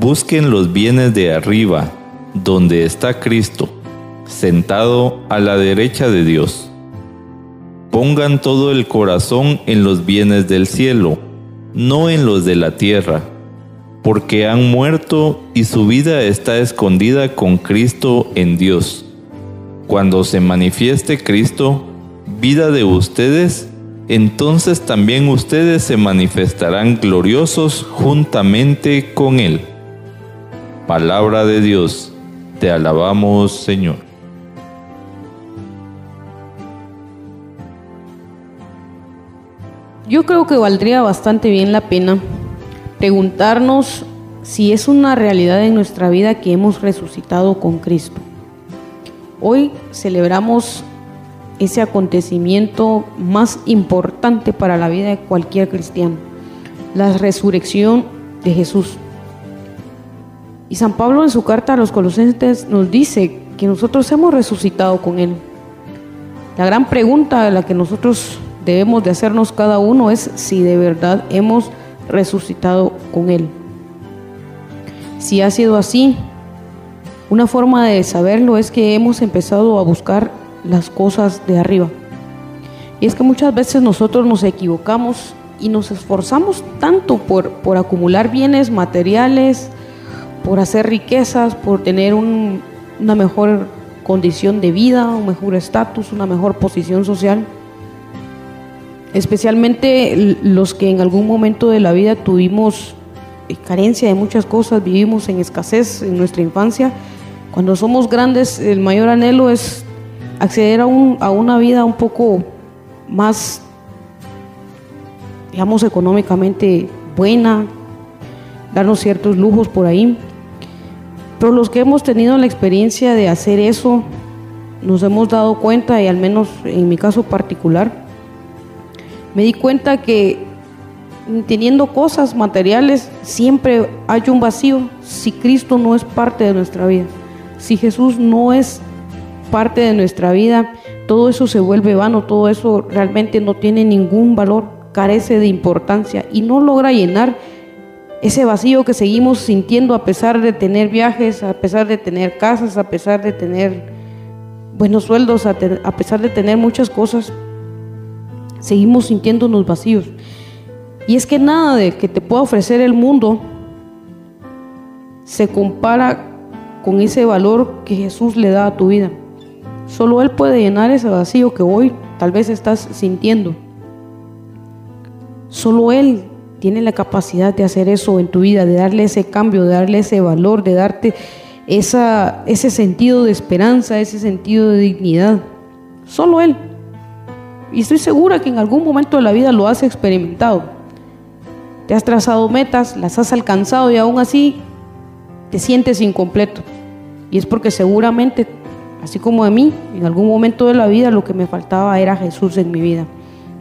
busquen 0.00 0.50
los 0.50 0.72
bienes 0.72 1.14
de 1.14 1.34
arriba, 1.34 1.92
donde 2.32 2.84
está 2.84 3.20
Cristo, 3.20 3.68
sentado 4.26 5.20
a 5.28 5.38
la 5.38 5.56
derecha 5.56 6.08
de 6.08 6.24
Dios. 6.24 6.70
Pongan 7.90 8.40
todo 8.40 8.72
el 8.72 8.88
corazón 8.88 9.60
en 9.66 9.84
los 9.84 10.06
bienes 10.06 10.48
del 10.48 10.66
cielo, 10.66 11.18
no 11.74 12.08
en 12.08 12.24
los 12.24 12.44
de 12.44 12.56
la 12.56 12.76
tierra, 12.76 13.22
porque 14.02 14.46
han 14.46 14.70
muerto 14.70 15.40
y 15.54 15.64
su 15.64 15.86
vida 15.86 16.22
está 16.22 16.58
escondida 16.58 17.34
con 17.34 17.58
Cristo 17.58 18.30
en 18.34 18.56
Dios. 18.56 19.04
Cuando 19.86 20.24
se 20.24 20.40
manifieste 20.40 21.22
Cristo, 21.22 21.84
vida 22.40 22.70
de 22.70 22.84
ustedes, 22.84 23.68
entonces 24.08 24.80
también 24.80 25.28
ustedes 25.28 25.84
se 25.84 25.96
manifestarán 25.96 26.98
gloriosos 27.00 27.86
juntamente 27.90 29.12
con 29.14 29.40
Él. 29.40 29.60
Palabra 30.86 31.44
de 31.44 31.60
Dios, 31.60 32.12
te 32.60 32.70
alabamos 32.70 33.52
Señor. 33.52 33.96
Yo 40.08 40.24
creo 40.24 40.46
que 40.46 40.56
valdría 40.56 41.02
bastante 41.02 41.50
bien 41.50 41.72
la 41.72 41.88
pena 41.88 42.18
preguntarnos 42.98 44.04
si 44.42 44.72
es 44.72 44.88
una 44.88 45.14
realidad 45.14 45.64
en 45.64 45.74
nuestra 45.74 46.10
vida 46.10 46.40
que 46.40 46.52
hemos 46.52 46.82
resucitado 46.82 47.58
con 47.58 47.78
Cristo. 47.78 48.20
Hoy 49.46 49.72
celebramos 49.92 50.82
ese 51.58 51.82
acontecimiento 51.82 53.04
más 53.18 53.58
importante 53.66 54.54
para 54.54 54.78
la 54.78 54.88
vida 54.88 55.10
de 55.10 55.18
cualquier 55.18 55.68
cristiano, 55.68 56.14
la 56.94 57.12
resurrección 57.18 58.06
de 58.42 58.54
Jesús. 58.54 58.96
Y 60.70 60.76
San 60.76 60.94
Pablo 60.94 61.22
en 61.24 61.28
su 61.28 61.44
carta 61.44 61.74
a 61.74 61.76
los 61.76 61.92
colosenses 61.92 62.66
nos 62.70 62.90
dice 62.90 63.38
que 63.58 63.66
nosotros 63.66 64.10
hemos 64.12 64.32
resucitado 64.32 65.02
con 65.02 65.18
Él. 65.18 65.34
La 66.56 66.64
gran 66.64 66.88
pregunta 66.88 67.46
a 67.46 67.50
la 67.50 67.64
que 67.64 67.74
nosotros 67.74 68.38
debemos 68.64 69.04
de 69.04 69.10
hacernos 69.10 69.52
cada 69.52 69.78
uno 69.78 70.10
es 70.10 70.30
si 70.36 70.62
de 70.62 70.78
verdad 70.78 71.22
hemos 71.28 71.70
resucitado 72.08 72.94
con 73.12 73.28
Él. 73.28 73.50
Si 75.18 75.42
ha 75.42 75.50
sido 75.50 75.76
así, 75.76 76.16
una 77.30 77.46
forma 77.46 77.86
de 77.86 78.02
saberlo 78.04 78.58
es 78.58 78.70
que 78.70 78.94
hemos 78.94 79.22
empezado 79.22 79.78
a 79.78 79.82
buscar 79.82 80.30
las 80.62 80.90
cosas 80.90 81.46
de 81.46 81.58
arriba. 81.58 81.88
Y 83.00 83.06
es 83.06 83.14
que 83.14 83.22
muchas 83.22 83.54
veces 83.54 83.82
nosotros 83.82 84.26
nos 84.26 84.42
equivocamos 84.42 85.34
y 85.58 85.68
nos 85.68 85.90
esforzamos 85.90 86.62
tanto 86.78 87.18
por, 87.18 87.50
por 87.50 87.76
acumular 87.76 88.30
bienes 88.30 88.70
materiales, 88.70 89.70
por 90.44 90.60
hacer 90.60 90.86
riquezas, 90.88 91.54
por 91.54 91.82
tener 91.82 92.14
una 92.14 93.14
mejor 93.14 93.68
condición 94.02 94.60
de 94.60 94.72
vida, 94.72 95.08
un 95.08 95.26
mejor 95.26 95.54
estatus, 95.54 96.12
una 96.12 96.26
mejor 96.26 96.58
posición 96.58 97.04
social. 97.04 97.44
Especialmente 99.14 100.36
los 100.42 100.74
que 100.74 100.90
en 100.90 101.00
algún 101.00 101.26
momento 101.26 101.70
de 101.70 101.80
la 101.80 101.92
vida 101.92 102.16
tuvimos 102.16 102.94
eh, 103.48 103.56
carencia 103.56 104.08
de 104.08 104.14
muchas 104.14 104.44
cosas, 104.44 104.84
vivimos 104.84 105.28
en 105.28 105.40
escasez 105.40 106.02
en 106.02 106.18
nuestra 106.18 106.42
infancia 106.42 106.92
cuando 107.54 107.76
somos 107.76 108.10
grandes, 108.10 108.58
el 108.58 108.80
mayor 108.80 109.08
anhelo 109.08 109.48
es 109.48 109.84
acceder 110.40 110.80
a, 110.80 110.86
una 110.86 111.56
vida 111.56 111.84
un 111.84 111.92
poco 111.92 112.42
más, 113.08 113.62
digamos, 115.52 115.84
económicamente 115.84 116.88
buena, 117.14 117.64
darnos 118.74 118.98
ciertos 118.98 119.36
lujos 119.36 119.68
por 119.68 119.86
ahí. 119.86 120.18
Pero 121.38 121.52
los 121.52 121.70
que 121.70 121.78
hemos 121.78 122.02
tenido 122.02 122.36
la 122.38 122.46
experiencia 122.46 123.14
de 123.14 123.28
hacer 123.28 123.60
eso, 123.60 124.02
nos 124.82 125.04
hemos 125.04 125.28
dado 125.28 125.60
cuenta, 125.60 126.02
y 126.02 126.08
al 126.08 126.16
menos 126.16 126.48
en 126.64 126.88
mi 126.88 126.96
caso 126.96 127.22
particular, 127.22 128.04
me 129.32 129.44
di 129.44 129.52
cuenta 129.52 130.02
que 130.02 130.44
teniendo 131.46 131.86
cosas 131.86 132.34
materiales 132.34 133.08
siempre 133.22 133.88
hay 134.08 134.24
un 134.26 134.40
vacío 134.40 134.88
si 135.04 135.30
Cristo 135.30 135.78
no 135.78 135.94
es 135.94 136.02
parte 136.02 136.42
de 136.42 136.52
nuestra 136.52 136.88
vida. 136.88 137.06
Si 137.64 137.78
Jesús 137.78 138.18
no 138.18 138.52
es 138.52 138.82
parte 139.50 139.80
de 139.80 139.94
nuestra 139.94 140.32
vida, 140.32 140.74
todo 141.08 141.30
eso 141.30 141.46
se 141.46 141.60
vuelve 141.60 141.94
vano, 141.94 142.24
todo 142.24 142.50
eso 142.50 142.82
realmente 142.82 143.40
no 143.40 143.54
tiene 143.54 143.86
ningún 143.86 144.36
valor, 144.36 144.64
carece 144.92 145.38
de 145.38 145.46
importancia 145.46 146.26
y 146.30 146.42
no 146.42 146.60
logra 146.60 146.92
llenar 146.92 147.38
ese 148.20 148.44
vacío 148.44 148.84
que 148.84 148.92
seguimos 148.92 149.38
sintiendo 149.38 149.94
a 149.94 150.04
pesar 150.04 150.42
de 150.42 150.52
tener 150.52 150.90
viajes, 150.90 151.42
a 151.42 151.54
pesar 151.54 151.86
de 151.86 151.96
tener 151.96 152.36
casas, 152.36 152.76
a 152.76 152.84
pesar 152.84 153.22
de 153.22 153.32
tener 153.32 153.82
buenos 154.76 155.04
sueldos, 155.04 155.46
a, 155.46 155.54
pesar 155.54 156.20
de 156.20 156.28
tener 156.28 156.58
muchas 156.58 156.90
cosas, 156.90 157.32
seguimos 158.60 159.06
sintiéndonos 159.06 159.64
vacíos. 159.64 160.04
Y 161.08 161.16
es 161.16 161.24
que 161.24 161.38
nada 161.38 161.76
de 161.76 161.92
que 161.92 162.08
te 162.08 162.20
pueda 162.20 162.42
ofrecer 162.42 162.82
el 162.82 162.92
mundo 162.92 163.40
se 165.24 165.48
compara 165.48 166.33
con 166.84 167.00
ese 167.00 167.24
valor 167.24 167.82
que 167.84 167.96
Jesús 167.96 168.36
le 168.36 168.50
da 168.50 168.66
a 168.66 168.76
tu 168.76 168.88
vida. 168.88 169.10
Solo 169.86 170.22
Él 170.22 170.30
puede 170.30 170.60
llenar 170.60 170.90
ese 170.90 171.08
vacío 171.08 171.54
que 171.54 171.62
hoy 171.62 171.92
tal 172.18 172.32
vez 172.32 172.48
estás 172.48 172.88
sintiendo. 172.92 173.54
Solo 175.48 175.92
Él 175.92 176.24
tiene 176.58 176.82
la 176.82 176.92
capacidad 176.92 177.54
de 177.54 177.64
hacer 177.64 177.88
eso 177.88 178.18
en 178.18 178.28
tu 178.28 178.40
vida, 178.40 178.64
de 178.64 178.74
darle 178.74 179.04
ese 179.04 179.24
cambio, 179.24 179.64
de 179.64 179.70
darle 179.70 179.98
ese 179.98 180.20
valor, 180.20 180.62
de 180.62 180.74
darte 180.74 181.14
esa, 181.66 182.42
ese 182.46 182.70
sentido 182.70 183.24
de 183.24 183.32
esperanza, 183.32 184.00
ese 184.00 184.18
sentido 184.18 184.70
de 184.70 184.78
dignidad. 184.78 185.40
Solo 186.06 186.40
Él. 186.40 186.56
Y 187.72 187.80
estoy 187.80 187.98
segura 187.98 188.38
que 188.38 188.48
en 188.48 188.58
algún 188.58 188.84
momento 188.84 189.16
de 189.16 189.22
la 189.22 189.32
vida 189.32 189.52
lo 189.52 189.66
has 189.66 189.82
experimentado. 189.82 190.62
Te 191.86 191.94
has 191.94 192.04
trazado 192.04 192.48
metas, 192.48 192.96
las 192.96 193.18
has 193.18 193.32
alcanzado 193.32 193.90
y 193.90 193.96
aún 193.96 194.18
así 194.18 194.56
te 195.54 195.60
sientes 195.60 196.00
incompleto. 196.00 196.62
Y 197.30 197.38
es 197.38 197.46
porque 197.46 197.70
seguramente 197.70 198.44
Así 199.04 199.18
como 199.18 199.44
a 199.44 199.50
mí, 199.50 199.70
en 199.94 200.06
algún 200.06 200.26
momento 200.26 200.66
de 200.66 200.72
la 200.72 200.86
vida 200.86 201.10
lo 201.10 201.24
que 201.24 201.34
me 201.34 201.46
faltaba 201.46 202.00
era 202.00 202.16
Jesús 202.16 202.56
en 202.56 202.70
mi 202.70 202.80
vida. 202.80 203.04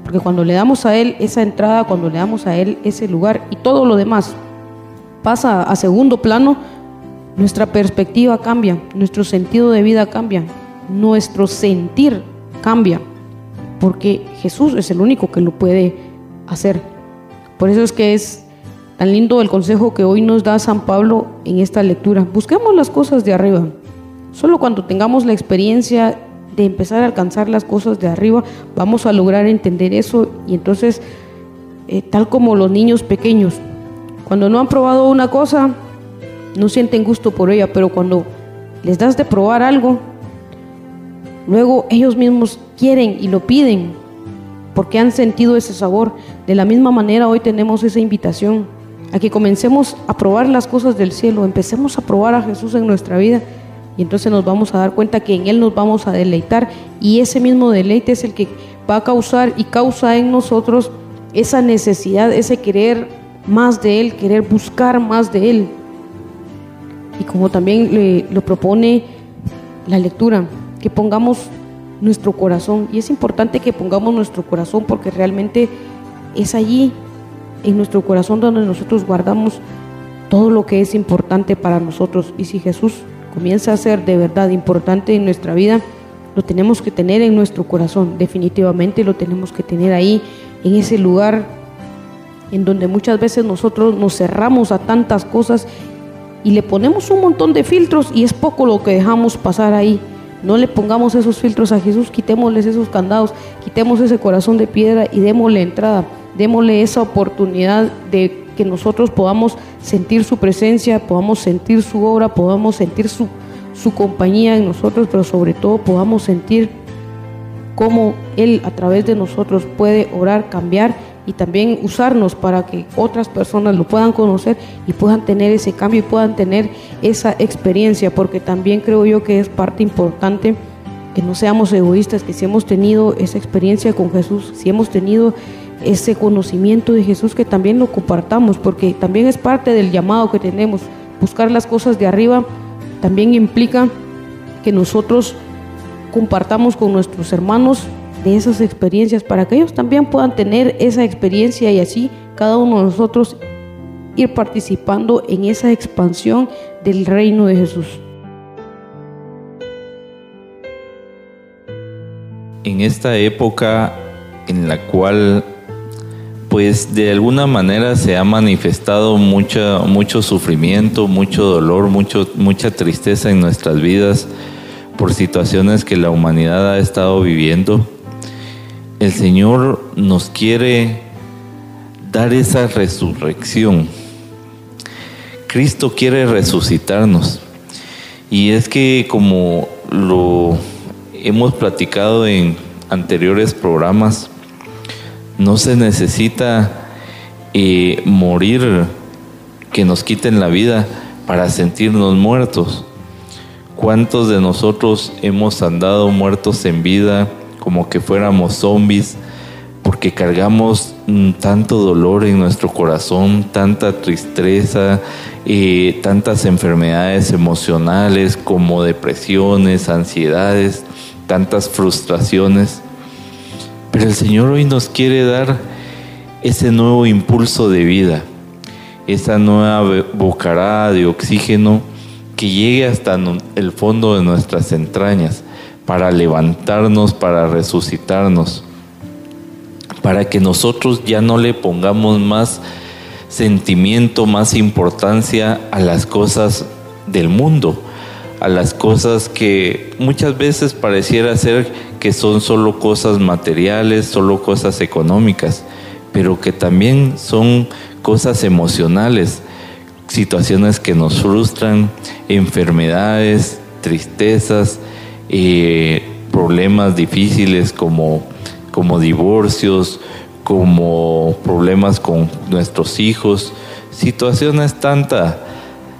Porque 0.01 0.21
cuando 0.21 0.45
le 0.45 0.53
damos 0.53 0.85
a 0.85 0.95
Él 0.95 1.17
esa 1.19 1.41
entrada, 1.41 1.83
cuando 1.83 2.09
le 2.09 2.17
damos 2.17 2.47
a 2.47 2.55
Él 2.55 2.77
ese 2.85 3.09
lugar 3.09 3.45
y 3.51 3.57
todo 3.57 3.85
lo 3.85 3.97
demás 3.97 4.33
pasa 5.21 5.63
a 5.63 5.75
segundo 5.75 6.21
plano, 6.21 6.55
nuestra 7.35 7.65
perspectiva 7.65 8.37
cambia, 8.37 8.77
nuestro 8.95 9.25
sentido 9.25 9.71
de 9.71 9.83
vida 9.83 10.05
cambia, 10.05 10.45
nuestro 10.89 11.45
sentir 11.45 12.23
cambia, 12.61 13.01
porque 13.81 14.25
Jesús 14.41 14.75
es 14.75 14.91
el 14.91 15.01
único 15.01 15.29
que 15.29 15.41
lo 15.41 15.51
puede 15.51 15.97
hacer. 16.47 16.79
Por 17.57 17.69
eso 17.69 17.83
es 17.83 17.91
que 17.91 18.13
es 18.13 18.42
tan 18.97 19.11
lindo 19.11 19.41
el 19.41 19.49
consejo 19.49 19.93
que 19.93 20.03
hoy 20.03 20.21
nos 20.21 20.43
da 20.43 20.59
San 20.59 20.81
Pablo 20.81 21.27
en 21.45 21.59
esta 21.59 21.83
lectura. 21.83 22.25
Busquemos 22.31 22.75
las 22.75 22.89
cosas 22.89 23.25
de 23.25 23.33
arriba. 23.33 23.67
Solo 24.31 24.57
cuando 24.59 24.85
tengamos 24.85 25.25
la 25.25 25.33
experiencia 25.33 26.19
de 26.55 26.65
empezar 26.65 27.01
a 27.03 27.05
alcanzar 27.05 27.49
las 27.49 27.63
cosas 27.63 27.99
de 27.99 28.07
arriba, 28.07 28.43
vamos 28.75 29.05
a 29.05 29.13
lograr 29.13 29.47
entender 29.47 29.93
eso 29.93 30.29
y 30.47 30.53
entonces, 30.53 31.01
eh, 31.87 32.01
tal 32.01 32.29
como 32.29 32.55
los 32.55 32.69
niños 32.69 33.03
pequeños, 33.03 33.55
cuando 34.27 34.49
no 34.49 34.59
han 34.59 34.67
probado 34.67 35.09
una 35.09 35.29
cosa, 35.29 35.71
no 36.57 36.69
sienten 36.69 37.03
gusto 37.03 37.31
por 37.31 37.49
ella, 37.49 37.73
pero 37.73 37.89
cuando 37.89 38.25
les 38.83 38.97
das 38.97 39.17
de 39.17 39.25
probar 39.25 39.63
algo, 39.63 39.99
luego 41.47 41.85
ellos 41.89 42.15
mismos 42.15 42.59
quieren 42.77 43.17
y 43.19 43.27
lo 43.27 43.39
piden 43.39 43.93
porque 44.73 44.99
han 44.99 45.11
sentido 45.11 45.55
ese 45.55 45.73
sabor. 45.73 46.13
De 46.47 46.55
la 46.55 46.65
misma 46.65 46.91
manera 46.91 47.27
hoy 47.27 47.39
tenemos 47.39 47.83
esa 47.83 47.99
invitación 47.99 48.65
a 49.13 49.19
que 49.19 49.29
comencemos 49.29 49.95
a 50.07 50.17
probar 50.17 50.49
las 50.49 50.67
cosas 50.67 50.97
del 50.97 51.11
cielo, 51.11 51.45
empecemos 51.45 51.97
a 51.97 52.01
probar 52.01 52.33
a 52.33 52.41
Jesús 52.41 52.73
en 52.73 52.87
nuestra 52.87 53.17
vida 53.17 53.41
y 53.95 54.01
entonces 54.01 54.31
nos 54.31 54.43
vamos 54.43 54.73
a 54.73 54.79
dar 54.79 54.93
cuenta 54.93 55.19
que 55.19 55.35
en 55.35 55.47
Él 55.47 55.59
nos 55.59 55.73
vamos 55.73 56.07
a 56.07 56.11
deleitar 56.11 56.69
y 56.99 57.19
ese 57.19 57.39
mismo 57.39 57.69
deleite 57.69 58.11
es 58.11 58.23
el 58.23 58.33
que 58.33 58.47
va 58.89 58.97
a 58.97 59.03
causar 59.03 59.53
y 59.55 59.65
causa 59.65 60.17
en 60.17 60.31
nosotros 60.31 60.91
esa 61.33 61.61
necesidad, 61.61 62.33
ese 62.33 62.57
querer 62.57 63.07
más 63.45 63.81
de 63.81 64.01
Él, 64.01 64.15
querer 64.15 64.41
buscar 64.41 64.99
más 64.99 65.31
de 65.31 65.49
Él. 65.49 65.67
Y 67.19 67.23
como 67.23 67.49
también 67.49 68.27
lo 68.31 68.41
propone 68.41 69.03
la 69.87 69.99
lectura, 69.99 70.45
que 70.79 70.89
pongamos 70.89 71.49
nuestro 72.01 72.31
corazón. 72.31 72.87
Y 72.91 72.97
es 72.97 73.09
importante 73.09 73.59
que 73.59 73.73
pongamos 73.73 74.13
nuestro 74.13 74.43
corazón 74.43 74.85
porque 74.87 75.11
realmente 75.11 75.69
es 76.35 76.55
allí, 76.55 76.91
en 77.63 77.77
nuestro 77.77 78.01
corazón, 78.01 78.39
donde 78.39 78.65
nosotros 78.65 79.05
guardamos 79.05 79.59
todo 80.29 80.49
lo 80.49 80.65
que 80.65 80.81
es 80.81 80.95
importante 80.95 81.55
para 81.55 81.79
nosotros. 81.79 82.33
Y 82.37 82.45
si 82.45 82.59
Jesús 82.59 82.93
comienza 83.33 83.73
a 83.73 83.77
ser 83.77 84.05
de 84.05 84.17
verdad 84.17 84.49
importante 84.49 85.15
en 85.15 85.25
nuestra 85.25 85.53
vida, 85.53 85.81
lo 86.35 86.41
tenemos 86.41 86.81
que 86.81 86.91
tener 86.91 87.21
en 87.21 87.35
nuestro 87.35 87.63
corazón, 87.63 88.17
definitivamente 88.17 89.03
lo 89.03 89.13
tenemos 89.13 89.51
que 89.51 89.63
tener 89.63 89.93
ahí, 89.93 90.21
en 90.63 90.75
ese 90.75 90.97
lugar 90.97 91.45
en 92.51 92.65
donde 92.65 92.87
muchas 92.87 93.19
veces 93.19 93.43
nosotros 93.43 93.95
nos 93.95 94.15
cerramos 94.15 94.71
a 94.71 94.79
tantas 94.79 95.25
cosas 95.25 95.67
y 96.43 96.51
le 96.51 96.61
ponemos 96.61 97.09
un 97.09 97.21
montón 97.21 97.53
de 97.53 97.63
filtros 97.63 98.11
y 98.13 98.23
es 98.23 98.33
poco 98.33 98.65
lo 98.65 98.83
que 98.83 98.91
dejamos 98.91 99.37
pasar 99.37 99.73
ahí. 99.73 99.99
No 100.43 100.57
le 100.57 100.67
pongamos 100.67 101.15
esos 101.15 101.39
filtros 101.39 101.71
a 101.71 101.79
Jesús, 101.79 102.11
quitémosles 102.11 102.65
esos 102.65 102.89
candados, 102.89 103.33
quitemos 103.63 103.99
ese 104.01 104.19
corazón 104.19 104.57
de 104.57 104.67
piedra 104.67 105.07
y 105.11 105.19
démosle 105.19 105.61
entrada, 105.61 106.05
démosle 106.37 106.81
esa 106.81 107.01
oportunidad 107.01 107.91
de 108.11 108.43
que 108.55 108.65
nosotros 108.65 109.09
podamos 109.09 109.57
sentir 109.81 110.23
su 110.23 110.37
presencia, 110.37 110.99
podamos 110.99 111.39
sentir 111.39 111.81
su 111.83 112.03
obra, 112.05 112.33
podamos 112.33 112.75
sentir 112.75 113.09
su, 113.09 113.27
su 113.73 113.93
compañía 113.93 114.57
en 114.57 114.65
nosotros, 114.65 115.07
pero 115.09 115.23
sobre 115.23 115.53
todo 115.53 115.79
podamos 115.79 116.23
sentir 116.23 116.69
cómo 117.75 118.13
Él 118.37 118.61
a 118.63 118.71
través 118.71 119.05
de 119.05 119.15
nosotros 119.15 119.65
puede 119.77 120.07
orar, 120.13 120.49
cambiar 120.49 120.95
y 121.25 121.33
también 121.33 121.79
usarnos 121.81 122.35
para 122.35 122.65
que 122.65 122.85
otras 122.95 123.29
personas 123.29 123.75
lo 123.75 123.85
puedan 123.85 124.11
conocer 124.11 124.57
y 124.87 124.93
puedan 124.93 125.25
tener 125.25 125.51
ese 125.51 125.71
cambio 125.71 125.99
y 125.99 126.03
puedan 126.03 126.35
tener 126.35 126.69
esa 127.01 127.31
experiencia, 127.39 128.13
porque 128.13 128.39
también 128.39 128.81
creo 128.81 129.05
yo 129.05 129.23
que 129.23 129.39
es 129.39 129.49
parte 129.49 129.83
importante 129.83 130.55
que 131.15 131.21
no 131.21 131.35
seamos 131.35 131.71
egoístas, 131.71 132.23
que 132.23 132.33
si 132.33 132.45
hemos 132.45 132.65
tenido 132.65 133.13
esa 133.13 133.37
experiencia 133.37 133.93
con 133.93 134.11
Jesús, 134.11 134.51
si 134.55 134.69
hemos 134.69 134.89
tenido 134.89 135.33
ese 135.83 136.15
conocimiento 136.15 136.93
de 136.93 137.03
Jesús, 137.03 137.35
que 137.35 137.45
también 137.45 137.79
lo 137.79 137.91
compartamos, 137.91 138.57
porque 138.57 138.93
también 138.93 139.27
es 139.27 139.37
parte 139.37 139.71
del 139.71 139.91
llamado 139.91 140.31
que 140.31 140.39
tenemos. 140.39 140.81
Buscar 141.19 141.51
las 141.51 141.67
cosas 141.67 141.99
de 141.99 142.07
arriba 142.07 142.45
también 143.01 143.33
implica 143.33 143.89
que 144.63 144.71
nosotros 144.71 145.35
compartamos 146.11 146.75
con 146.75 146.93
nuestros 146.93 147.33
hermanos 147.33 147.83
de 148.23 148.35
esas 148.37 148.61
experiencias 148.61 149.23
para 149.23 149.45
que 149.47 149.55
ellos 149.55 149.73
también 149.73 150.05
puedan 150.05 150.35
tener 150.35 150.77
esa 150.79 151.03
experiencia 151.03 151.71
y 151.71 151.79
así 151.79 152.09
cada 152.35 152.57
uno 152.57 152.77
de 152.77 152.83
nosotros 152.85 153.35
ir 154.15 154.33
participando 154.33 155.23
en 155.27 155.45
esa 155.45 155.71
expansión 155.71 156.49
del 156.83 157.05
reino 157.05 157.45
de 157.45 157.55
Jesús. 157.55 157.87
En 162.63 162.79
esta 162.79 163.17
época 163.17 163.93
en 164.47 164.67
la 164.67 164.79
cual 164.87 165.43
pues 166.53 166.93
de 166.93 167.09
alguna 167.09 167.47
manera 167.47 167.95
se 167.95 168.15
ha 168.15 168.23
manifestado 168.23 169.17
mucho, 169.17 169.85
mucho 169.87 170.21
sufrimiento, 170.21 171.07
mucho 171.07 171.45
dolor, 171.45 171.87
mucho, 171.87 172.29
mucha 172.35 172.69
tristeza 172.69 173.31
en 173.31 173.39
nuestras 173.39 173.81
vidas 173.81 174.27
por 174.95 175.15
situaciones 175.15 175.83
que 175.83 175.97
la 175.97 176.11
humanidad 176.11 176.73
ha 176.73 176.77
estado 176.77 177.21
viviendo 177.21 177.87
el 178.99 179.11
Señor 179.11 179.83
nos 179.95 180.29
quiere 180.29 181.01
dar 182.11 182.31
esa 182.35 182.67
resurrección. 182.67 183.87
Cristo 185.47 185.95
quiere 185.95 186.27
resucitarnos. 186.27 187.39
Y 188.29 188.51
es 188.51 188.69
que 188.69 189.07
como 189.09 189.67
lo 189.89 190.59
hemos 191.15 191.55
platicado 191.55 192.27
en 192.27 192.57
anteriores 192.89 193.55
programas, 193.55 194.29
no 195.37 195.57
se 195.57 195.75
necesita 195.75 196.89
eh, 197.53 198.01
morir, 198.05 198.85
que 199.71 199.85
nos 199.85 200.03
quiten 200.03 200.39
la 200.39 200.47
vida 200.47 200.85
para 201.25 201.49
sentirnos 201.49 202.15
muertos. 202.15 202.85
¿Cuántos 203.75 204.29
de 204.29 204.39
nosotros 204.39 205.13
hemos 205.21 205.61
andado 205.61 206.09
muertos 206.09 206.63
en 206.65 206.83
vida? 206.83 207.27
como 207.63 207.87
que 207.87 208.01
fuéramos 208.01 208.55
zombies, 208.55 209.15
porque 209.83 210.13
cargamos 210.13 210.93
mm, 211.07 211.31
tanto 211.39 211.77
dolor 211.77 212.25
en 212.25 212.37
nuestro 212.37 212.67
corazón, 212.67 213.45
tanta 213.53 214.01
tristeza, 214.01 214.99
eh, 215.45 215.97
tantas 216.03 216.43
enfermedades 216.43 217.31
emocionales 217.31 218.35
como 218.35 218.83
depresiones, 218.83 219.87
ansiedades, 219.87 220.83
tantas 221.25 221.69
frustraciones. 221.69 222.81
Pero 223.93 224.05
el 224.05 224.15
Señor 224.15 224.49
hoy 224.49 224.65
nos 224.65 224.89
quiere 224.89 225.23
dar 225.23 225.59
ese 226.41 226.71
nuevo 226.71 227.05
impulso 227.05 227.69
de 227.69 227.83
vida, 227.83 228.23
esa 229.05 229.37
nueva 229.37 230.03
bocarada 230.13 230.91
de 230.91 231.05
oxígeno 231.05 231.79
que 232.35 232.49
llegue 232.49 232.87
hasta 232.87 233.19
el 233.55 233.71
fondo 233.71 234.15
de 234.17 234.23
nuestras 234.23 234.71
entrañas 234.71 235.43
para 235.85 236.09
levantarnos, 236.09 237.13
para 237.13 237.45
resucitarnos, 237.45 238.63
para 240.01 240.27
que 240.27 240.39
nosotros 240.39 241.05
ya 241.05 241.21
no 241.21 241.37
le 241.37 241.53
pongamos 241.53 242.19
más 242.19 242.61
sentimiento, 243.29 244.25
más 244.25 244.55
importancia 244.55 245.61
a 245.69 245.79
las 245.79 246.07
cosas 246.07 246.65
del 247.05 247.29
mundo, 247.29 247.79
a 248.43 248.49
las 248.49 248.73
cosas 248.73 249.29
que 249.29 249.95
muchas 249.99 250.37
veces 250.37 250.73
pareciera 250.73 251.37
ser 251.37 251.71
que 252.01 252.11
son 252.11 252.41
solo 252.41 252.77
cosas 252.77 253.17
materiales, 253.17 254.05
solo 254.07 254.43
cosas 254.43 254.81
económicas, 254.81 255.63
pero 256.11 256.41
que 256.41 256.51
también 256.51 257.13
son 257.15 257.69
cosas 258.01 258.43
emocionales, 258.43 259.41
situaciones 260.09 260.81
que 260.81 260.93
nos 260.93 261.21
frustran, 261.21 261.89
enfermedades, 262.27 263.61
tristezas, 263.79 264.77
eh, 265.29 266.03
problemas 266.29 266.97
difíciles 266.97 267.71
como, 267.71 268.25
como 268.71 268.99
divorcios, 268.99 270.01
como 270.43 271.37
problemas 271.45 272.01
con 272.01 272.29
nuestros 272.49 272.99
hijos, 272.99 273.53
situaciones 273.91 274.81
tanta 274.81 275.39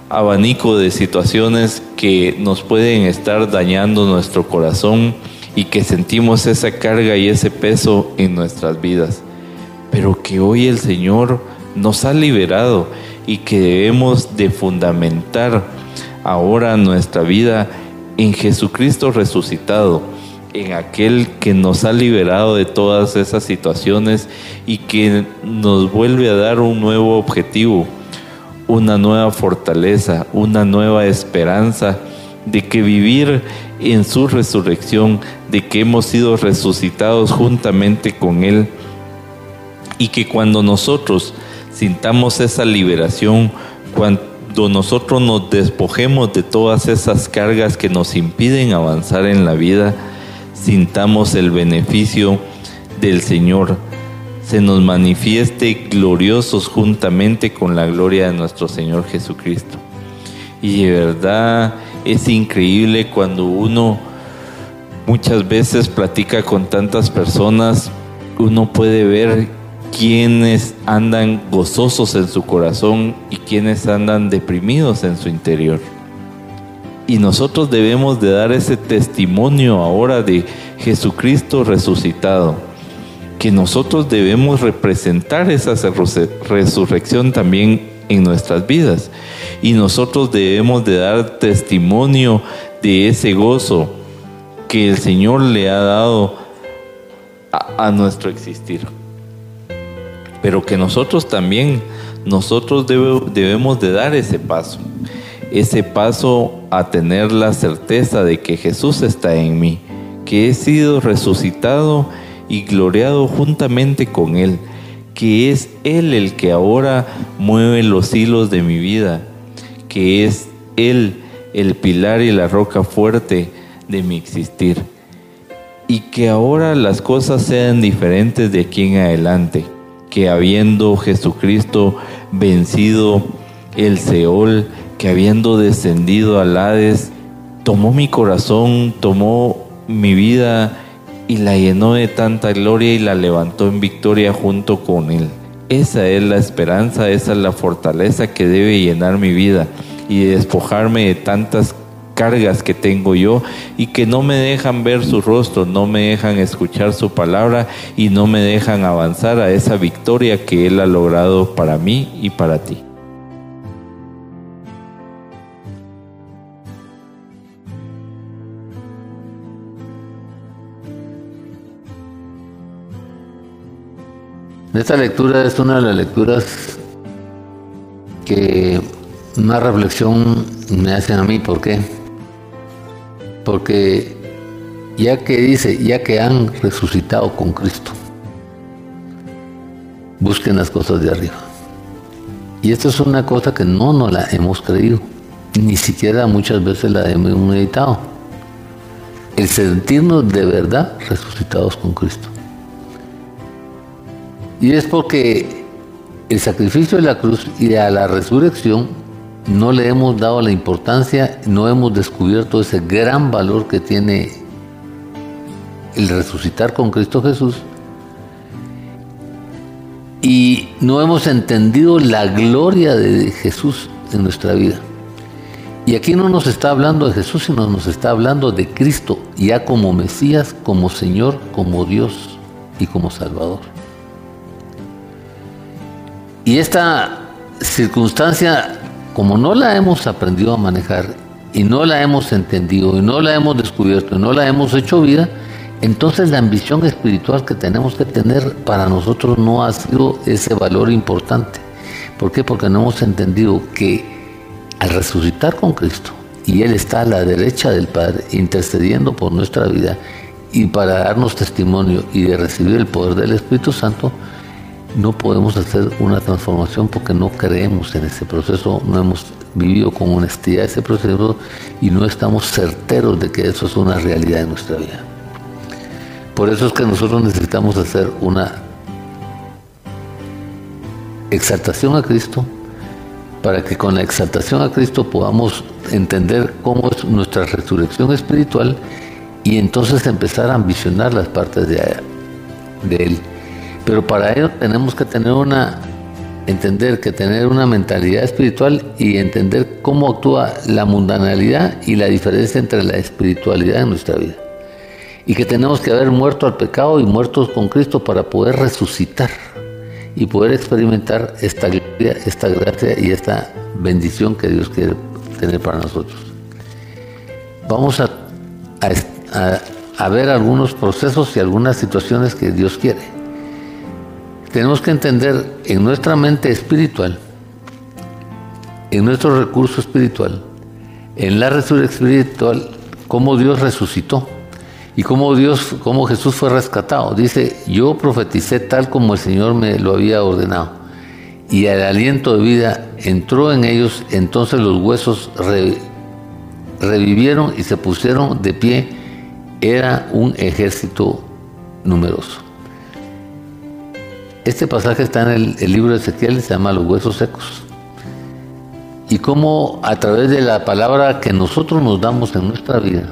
abanico 0.08 0.76
de 0.76 0.90
situaciones 0.90 1.82
que 1.96 2.36
nos 2.38 2.62
pueden 2.62 3.02
estar 3.02 3.50
dañando 3.50 4.06
nuestro 4.06 4.46
corazón 4.46 5.14
y 5.56 5.64
que 5.64 5.84
sentimos 5.84 6.46
esa 6.46 6.72
carga 6.72 7.16
y 7.16 7.28
ese 7.28 7.50
peso 7.50 8.12
en 8.16 8.34
nuestras 8.34 8.80
vidas. 8.80 9.22
Pero 9.90 10.20
que 10.22 10.40
hoy 10.40 10.66
el 10.66 10.78
Señor 10.78 11.40
nos 11.74 12.04
ha 12.04 12.12
liberado 12.12 12.88
y 13.26 13.38
que 13.38 13.60
debemos 13.60 14.36
de 14.36 14.50
fundamentar 14.50 15.64
ahora 16.22 16.76
nuestra 16.76 17.22
vida 17.22 17.68
en 18.16 18.32
Jesucristo 18.32 19.10
resucitado, 19.10 20.02
en 20.52 20.72
aquel 20.72 21.28
que 21.40 21.52
nos 21.52 21.84
ha 21.84 21.92
liberado 21.92 22.54
de 22.54 22.64
todas 22.64 23.16
esas 23.16 23.42
situaciones 23.42 24.28
y 24.66 24.78
que 24.78 25.24
nos 25.42 25.90
vuelve 25.90 26.28
a 26.28 26.34
dar 26.34 26.60
un 26.60 26.80
nuevo 26.80 27.18
objetivo, 27.18 27.86
una 28.66 28.98
nueva 28.98 29.30
fortaleza, 29.30 30.26
una 30.32 30.64
nueva 30.64 31.06
esperanza 31.06 31.98
de 32.46 32.62
que 32.66 32.82
vivir 32.82 33.42
en 33.80 34.04
su 34.04 34.28
resurrección, 34.28 35.20
de 35.50 35.66
que 35.66 35.80
hemos 35.80 36.06
sido 36.06 36.36
resucitados 36.36 37.30
juntamente 37.30 38.16
con 38.16 38.44
Él. 38.44 38.68
Y 39.98 40.08
que 40.08 40.26
cuando 40.26 40.62
nosotros 40.62 41.34
sintamos 41.72 42.40
esa 42.40 42.64
liberación, 42.64 43.50
cuando 43.94 44.68
nosotros 44.68 45.20
nos 45.20 45.50
despojemos 45.50 46.32
de 46.32 46.42
todas 46.42 46.88
esas 46.88 47.28
cargas 47.28 47.76
que 47.76 47.88
nos 47.88 48.16
impiden 48.16 48.72
avanzar 48.72 49.26
en 49.26 49.44
la 49.44 49.54
vida, 49.54 49.94
sintamos 50.54 51.34
el 51.34 51.50
beneficio 51.50 52.38
del 53.00 53.20
Señor, 53.20 53.76
se 54.46 54.60
nos 54.60 54.82
manifieste 54.82 55.88
gloriosos 55.90 56.66
juntamente 56.66 57.52
con 57.52 57.74
la 57.74 57.86
gloria 57.86 58.26
de 58.30 58.36
nuestro 58.36 58.68
Señor 58.68 59.04
Jesucristo. 59.06 59.78
Y 60.60 60.84
de 60.84 60.90
verdad 60.90 61.74
es 62.04 62.28
increíble 62.28 63.10
cuando 63.10 63.46
uno 63.46 63.98
muchas 65.06 65.46
veces 65.48 65.88
platica 65.88 66.42
con 66.42 66.66
tantas 66.66 67.10
personas, 67.10 67.90
uno 68.38 68.72
puede 68.72 69.04
ver 69.04 69.48
quienes 69.96 70.74
andan 70.86 71.40
gozosos 71.50 72.14
en 72.14 72.28
su 72.28 72.42
corazón 72.42 73.14
y 73.30 73.36
quienes 73.36 73.86
andan 73.86 74.28
deprimidos 74.28 75.04
en 75.04 75.16
su 75.16 75.28
interior. 75.28 75.80
Y 77.06 77.18
nosotros 77.18 77.70
debemos 77.70 78.20
de 78.20 78.30
dar 78.30 78.50
ese 78.52 78.76
testimonio 78.76 79.78
ahora 79.78 80.22
de 80.22 80.44
Jesucristo 80.78 81.62
resucitado, 81.62 82.56
que 83.44 83.50
nosotros 83.50 84.08
debemos 84.08 84.62
representar 84.62 85.50
esa 85.50 85.74
resurrección 86.48 87.30
también 87.30 87.90
en 88.08 88.22
nuestras 88.22 88.66
vidas. 88.66 89.10
Y 89.60 89.74
nosotros 89.74 90.32
debemos 90.32 90.82
de 90.86 90.96
dar 90.96 91.38
testimonio 91.38 92.40
de 92.82 93.08
ese 93.08 93.34
gozo 93.34 93.90
que 94.66 94.88
el 94.88 94.96
Señor 94.96 95.42
le 95.42 95.68
ha 95.68 95.78
dado 95.78 96.38
a, 97.52 97.88
a 97.88 97.90
nuestro 97.90 98.30
existir 98.30 98.80
pero 100.40 100.64
que 100.64 100.78
nosotros 100.78 101.28
también, 101.28 101.82
nosotros 102.24 102.86
debemos 102.86 103.78
de 103.78 103.92
dar 103.92 104.14
ese 104.14 104.38
paso, 104.38 104.78
ese 105.52 105.82
paso 105.82 106.60
a 106.70 106.90
tener 106.90 107.30
la 107.30 107.52
certeza 107.52 108.24
de 108.24 108.40
que 108.40 108.56
Jesús 108.56 109.02
está 109.02 109.34
en 109.34 109.60
mí, 109.60 109.80
que 110.24 110.48
he 110.48 110.54
sido 110.54 111.00
resucitado 111.00 112.08
y 112.48 112.62
gloriado 112.62 113.26
juntamente 113.28 114.06
con 114.06 114.36
Él, 114.36 114.58
que 115.14 115.50
es 115.50 115.68
Él 115.84 116.14
el 116.14 116.34
que 116.34 116.52
ahora 116.52 117.06
mueve 117.38 117.82
los 117.82 118.14
hilos 118.14 118.50
de 118.50 118.62
mi 118.62 118.78
vida, 118.78 119.22
que 119.88 120.24
es 120.24 120.48
Él 120.76 121.20
el 121.52 121.74
pilar 121.76 122.20
y 122.20 122.32
la 122.32 122.48
roca 122.48 122.82
fuerte 122.82 123.50
de 123.88 124.02
mi 124.02 124.16
existir, 124.16 124.82
y 125.86 126.00
que 126.00 126.28
ahora 126.28 126.74
las 126.74 127.00
cosas 127.00 127.42
sean 127.42 127.80
diferentes 127.80 128.50
de 128.50 128.60
aquí 128.60 128.88
en 128.88 128.96
adelante 128.96 129.64
que 130.14 130.28
habiendo 130.28 130.96
Jesucristo 130.96 131.96
vencido 132.30 133.20
el 133.76 133.98
Seol, 133.98 134.68
que 134.96 135.08
habiendo 135.08 135.58
descendido 135.58 136.38
al 136.38 136.56
Hades, 136.56 137.10
tomó 137.64 137.92
mi 137.92 138.06
corazón, 138.06 138.94
tomó 139.00 139.66
mi 139.88 140.14
vida 140.14 140.83
y 141.28 141.38
la 141.38 141.56
llenó 141.56 141.94
de 141.94 142.08
tanta 142.08 142.52
gloria 142.52 142.94
y 142.94 142.98
la 142.98 143.14
levantó 143.14 143.68
en 143.68 143.80
victoria 143.80 144.32
junto 144.32 144.80
con 144.80 145.10
Él. 145.10 145.28
Esa 145.68 146.06
es 146.06 146.22
la 146.22 146.36
esperanza, 146.36 147.08
esa 147.10 147.32
es 147.32 147.38
la 147.38 147.52
fortaleza 147.52 148.32
que 148.32 148.46
debe 148.46 148.80
llenar 148.80 149.18
mi 149.18 149.32
vida 149.32 149.66
y 150.08 150.24
despojarme 150.24 151.06
de 151.06 151.14
tantas 151.14 151.74
cargas 152.14 152.62
que 152.62 152.74
tengo 152.74 153.14
yo 153.14 153.42
y 153.76 153.88
que 153.88 154.06
no 154.06 154.22
me 154.22 154.36
dejan 154.36 154.84
ver 154.84 155.04
su 155.04 155.20
rostro, 155.20 155.66
no 155.66 155.86
me 155.86 156.10
dejan 156.10 156.38
escuchar 156.38 156.92
su 156.92 157.10
palabra 157.10 157.66
y 157.96 158.10
no 158.10 158.26
me 158.26 158.40
dejan 158.40 158.84
avanzar 158.84 159.40
a 159.40 159.50
esa 159.50 159.76
victoria 159.76 160.44
que 160.44 160.66
Él 160.66 160.78
ha 160.80 160.86
logrado 160.86 161.54
para 161.54 161.76
mí 161.78 162.20
y 162.22 162.30
para 162.30 162.58
ti. 162.62 162.83
Esta 174.74 174.96
lectura 174.96 175.44
es 175.44 175.56
una 175.60 175.76
de 175.76 175.82
las 175.82 175.94
lecturas 175.94 176.76
que 178.24 178.80
más 179.36 179.62
reflexión 179.62 180.44
me 180.68 180.92
hacen 180.92 181.20
a 181.20 181.22
mí. 181.22 181.38
¿Por 181.38 181.60
qué? 181.60 181.80
Porque 183.44 184.16
ya 184.98 185.18
que 185.18 185.36
dice, 185.36 185.78
ya 185.80 186.02
que 186.02 186.20
han 186.20 186.52
resucitado 186.60 187.36
con 187.36 187.52
Cristo, 187.52 187.92
busquen 190.18 190.56
las 190.56 190.72
cosas 190.72 191.00
de 191.02 191.10
arriba. 191.12 191.36
Y 192.60 192.72
esto 192.72 192.88
es 192.88 192.98
una 192.98 193.24
cosa 193.24 193.54
que 193.54 193.64
no 193.64 193.92
nos 193.92 194.10
la 194.10 194.26
hemos 194.32 194.60
creído, 194.60 194.98
ni 195.56 195.76
siquiera 195.76 196.26
muchas 196.26 196.64
veces 196.64 196.90
la 196.90 197.08
hemos 197.08 197.38
meditado. 197.38 198.00
El 199.36 199.46
sentirnos 199.46 200.28
de 200.28 200.44
verdad 200.44 200.94
resucitados 201.08 201.76
con 201.76 201.92
Cristo. 201.92 202.33
Y 204.60 204.72
es 204.72 204.84
porque 204.84 205.64
el 206.28 206.40
sacrificio 206.40 206.98
de 206.98 207.04
la 207.04 207.18
cruz 207.18 207.46
y 207.58 207.74
a 207.74 207.90
la 207.90 208.06
resurrección 208.06 208.88
no 209.46 209.72
le 209.72 209.88
hemos 209.88 210.18
dado 210.18 210.40
la 210.40 210.50
importancia, 210.50 211.40
no 211.46 211.68
hemos 211.68 211.92
descubierto 211.92 212.60
ese 212.60 212.80
gran 212.80 213.30
valor 213.30 213.68
que 213.68 213.80
tiene 213.80 214.32
el 215.96 216.08
resucitar 216.08 216.72
con 216.72 216.90
Cristo 216.90 217.22
Jesús 217.22 217.56
y 220.24 220.70
no 220.80 221.02
hemos 221.02 221.26
entendido 221.26 221.98
la 221.98 222.26
gloria 222.26 222.96
de 222.96 223.30
Jesús 223.30 223.90
en 224.12 224.22
nuestra 224.22 224.54
vida. 224.54 224.80
Y 225.84 225.96
aquí 225.96 226.14
no 226.14 226.30
nos 226.30 226.46
está 226.46 226.70
hablando 226.70 227.08
de 227.08 227.12
Jesús, 227.12 227.44
sino 227.44 227.66
nos 227.66 227.86
está 227.86 228.08
hablando 228.08 228.50
de 228.50 228.66
Cristo, 228.66 229.18
ya 229.36 229.66
como 229.66 229.92
Mesías, 229.92 230.56
como 230.62 230.88
Señor, 230.88 231.38
como 231.52 231.84
Dios 231.84 232.38
y 232.80 232.86
como 232.86 233.10
Salvador. 233.10 233.73
Y 236.44 236.58
esta 236.58 237.20
circunstancia 237.60 238.80
como 239.14 239.38
no 239.38 239.54
la 239.54 239.76
hemos 239.76 240.06
aprendido 240.06 240.52
a 240.52 240.56
manejar 240.56 241.14
y 241.52 241.62
no 241.62 241.86
la 241.86 242.02
hemos 242.02 242.32
entendido 242.32 242.98
y 242.98 243.00
no 243.00 243.20
la 243.20 243.34
hemos 243.34 243.56
descubierto 243.56 244.16
y 244.16 244.18
no 244.18 244.32
la 244.32 244.46
hemos 244.46 244.74
hecho 244.74 245.00
vida, 245.00 245.28
entonces 245.80 246.30
la 246.30 246.38
ambición 246.38 246.84
espiritual 246.84 247.44
que 247.44 247.54
tenemos 247.54 247.94
que 247.94 248.04
tener 248.04 248.56
para 248.56 248.88
nosotros 248.88 249.38
no 249.38 249.64
ha 249.64 249.72
sido 249.72 250.18
ese 250.26 250.52
valor 250.54 250.90
importante. 250.90 251.60
¿Por 252.18 252.32
qué? 252.32 252.42
Porque 252.42 252.68
no 252.68 252.82
hemos 252.82 253.02
entendido 253.02 253.62
que 253.72 254.04
al 254.80 254.90
resucitar 254.90 255.54
con 255.54 255.72
Cristo 255.72 256.10
y 256.44 256.62
Él 256.62 256.74
está 256.74 257.02
a 257.02 257.04
la 257.04 257.24
derecha 257.24 257.70
del 257.70 257.86
Padre 257.86 258.24
intercediendo 258.32 259.14
por 259.14 259.32
nuestra 259.32 259.66
vida 259.66 259.96
y 260.52 260.66
para 260.66 261.04
darnos 261.04 261.36
testimonio 261.36 262.04
y 262.12 262.22
de 262.22 262.36
recibir 262.36 262.76
el 262.76 262.86
poder 262.86 263.14
del 263.14 263.32
Espíritu 263.32 263.72
Santo, 263.72 264.12
no 264.94 265.12
podemos 265.12 265.56
hacer 265.56 265.90
una 265.98 266.20
transformación 266.20 266.88
porque 266.88 267.14
no 267.14 267.28
creemos 267.30 267.94
en 267.94 268.04
ese 268.04 268.24
proceso, 268.24 268.80
no 268.86 269.00
hemos 269.00 269.26
vivido 269.54 269.90
con 269.90 270.14
honestidad 270.14 270.64
ese 270.64 270.82
proceso 270.82 271.36
y 271.80 271.90
no 271.90 272.04
estamos 272.04 272.50
certeros 272.50 273.18
de 273.18 273.30
que 273.30 273.42
eso 273.42 273.66
es 273.66 273.76
una 273.76 273.96
realidad 273.98 274.42
en 274.42 274.50
nuestra 274.50 274.76
vida. 274.76 275.00
Por 276.34 276.48
eso 276.48 276.66
es 276.66 276.72
que 276.72 276.84
nosotros 276.84 277.22
necesitamos 277.22 277.76
hacer 277.76 278.10
una 278.20 278.56
exaltación 281.30 281.96
a 281.96 282.02
Cristo 282.02 282.44
para 283.42 283.62
que 283.62 283.76
con 283.76 283.94
la 283.94 284.02
exaltación 284.02 284.62
a 284.62 284.70
Cristo 284.70 285.08
podamos 285.08 285.64
entender 285.92 286.54
cómo 286.62 286.88
es 286.90 287.04
nuestra 287.04 287.44
resurrección 287.44 288.12
espiritual 288.12 288.76
y 289.42 289.58
entonces 289.58 290.06
empezar 290.06 290.50
a 290.50 290.54
ambicionar 290.54 291.12
las 291.12 291.28
partes 291.28 291.68
de, 291.68 291.96
de 292.88 292.96
Él 292.96 293.20
pero 293.84 294.06
para 294.06 294.32
ello 294.32 294.50
tenemos 294.58 294.94
que 294.94 295.04
tener 295.04 295.32
una, 295.32 295.78
entender 296.46 297.00
que 297.00 297.12
tener 297.12 297.46
una 297.46 297.66
mentalidad 297.66 298.24
espiritual 298.24 298.84
y 298.98 299.18
entender 299.18 299.80
cómo 299.82 300.10
actúa 300.10 300.52
la 300.66 300.84
mundanalidad 300.84 301.80
y 301.86 301.96
la 301.96 302.06
diferencia 302.06 302.58
entre 302.58 302.82
la 302.82 302.96
espiritualidad 302.96 303.82
en 303.82 303.90
nuestra 303.90 304.16
vida. 304.16 304.34
Y 305.26 305.34
que 305.34 305.44
tenemos 305.44 305.80
que 305.80 305.90
haber 305.90 306.10
muerto 306.10 306.46
al 306.46 306.56
pecado 306.56 307.00
y 307.00 307.04
muertos 307.04 307.48
con 307.50 307.68
Cristo 307.68 308.02
para 308.04 308.24
poder 308.24 308.56
resucitar 308.56 309.30
y 310.16 310.26
poder 310.26 310.52
experimentar 310.52 311.34
esta 311.40 311.68
esta 311.68 312.48
gracia 312.48 312.98
y 312.98 313.10
esta 313.10 313.50
bendición 313.76 314.34
que 314.34 314.48
Dios 314.48 314.68
quiere 314.68 314.94
tener 315.40 315.60
para 315.60 315.78
nosotros. 315.78 316.16
vamos 317.68 318.00
a, 318.00 318.10
a, 319.98 320.08
ver 320.08 320.28
algunos 320.28 320.74
procesos 320.74 321.36
y 321.36 321.40
algunas 321.40 321.76
situaciones 321.76 322.34
que 322.34 322.52
Dios 322.52 322.78
quiere. 322.78 323.00
Tenemos 324.54 324.80
que 324.80 324.92
entender 324.92 325.62
en 325.64 325.82
nuestra 325.82 326.14
mente 326.14 326.48
espiritual, 326.48 327.18
en 328.92 329.04
nuestro 329.04 329.40
recurso 329.40 329.80
espiritual, 329.80 330.44
en 331.16 331.40
la 331.40 331.50
resurrección 331.50 332.08
espiritual, 332.08 332.70
cómo 333.08 333.36
Dios 333.36 333.58
resucitó 333.58 334.28
y 334.94 335.02
cómo 335.02 335.34
Dios, 335.34 335.74
cómo 335.82 336.06
Jesús 336.06 336.36
fue 336.36 336.50
rescatado. 336.50 337.16
Dice, 337.16 337.56
yo 337.66 337.98
profeticé 337.98 338.60
tal 338.60 338.88
como 338.88 339.14
el 339.14 339.18
Señor 339.18 339.54
me 339.54 339.76
lo 339.76 339.94
había 339.94 340.22
ordenado. 340.22 340.70
Y 341.50 341.66
el 341.66 341.82
aliento 341.82 342.36
de 342.36 342.44
vida 342.44 342.86
entró 342.98 343.52
en 343.52 343.64
ellos, 343.64 344.04
entonces 344.12 344.60
los 344.60 344.80
huesos 344.80 345.30
revivieron 346.80 347.54
y 347.58 347.64
se 347.64 347.76
pusieron 347.76 348.40
de 348.40 348.54
pie. 348.54 348.88
Era 349.60 350.08
un 350.12 350.32
ejército 350.36 351.24
numeroso. 351.82 352.43
Este 354.44 354.66
pasaje 354.66 355.02
está 355.02 355.22
en 355.22 355.56
el, 355.58 355.72
libro 355.72 355.92
de 355.92 355.96
Ezequiel, 355.96 356.42
se 356.42 356.50
llama 356.50 356.70
Los 356.70 356.84
huesos 356.84 357.16
secos. 357.16 357.62
Y 359.08 359.18
cómo 359.18 359.80
a 359.82 359.96
través 359.96 360.28
de 360.28 360.42
la 360.42 360.66
palabra 360.66 361.18
que 361.18 361.32
nosotros 361.32 361.82
nos 361.82 361.98
damos 361.98 362.36
en 362.36 362.48
nuestra 362.48 362.78
vida, 362.78 363.04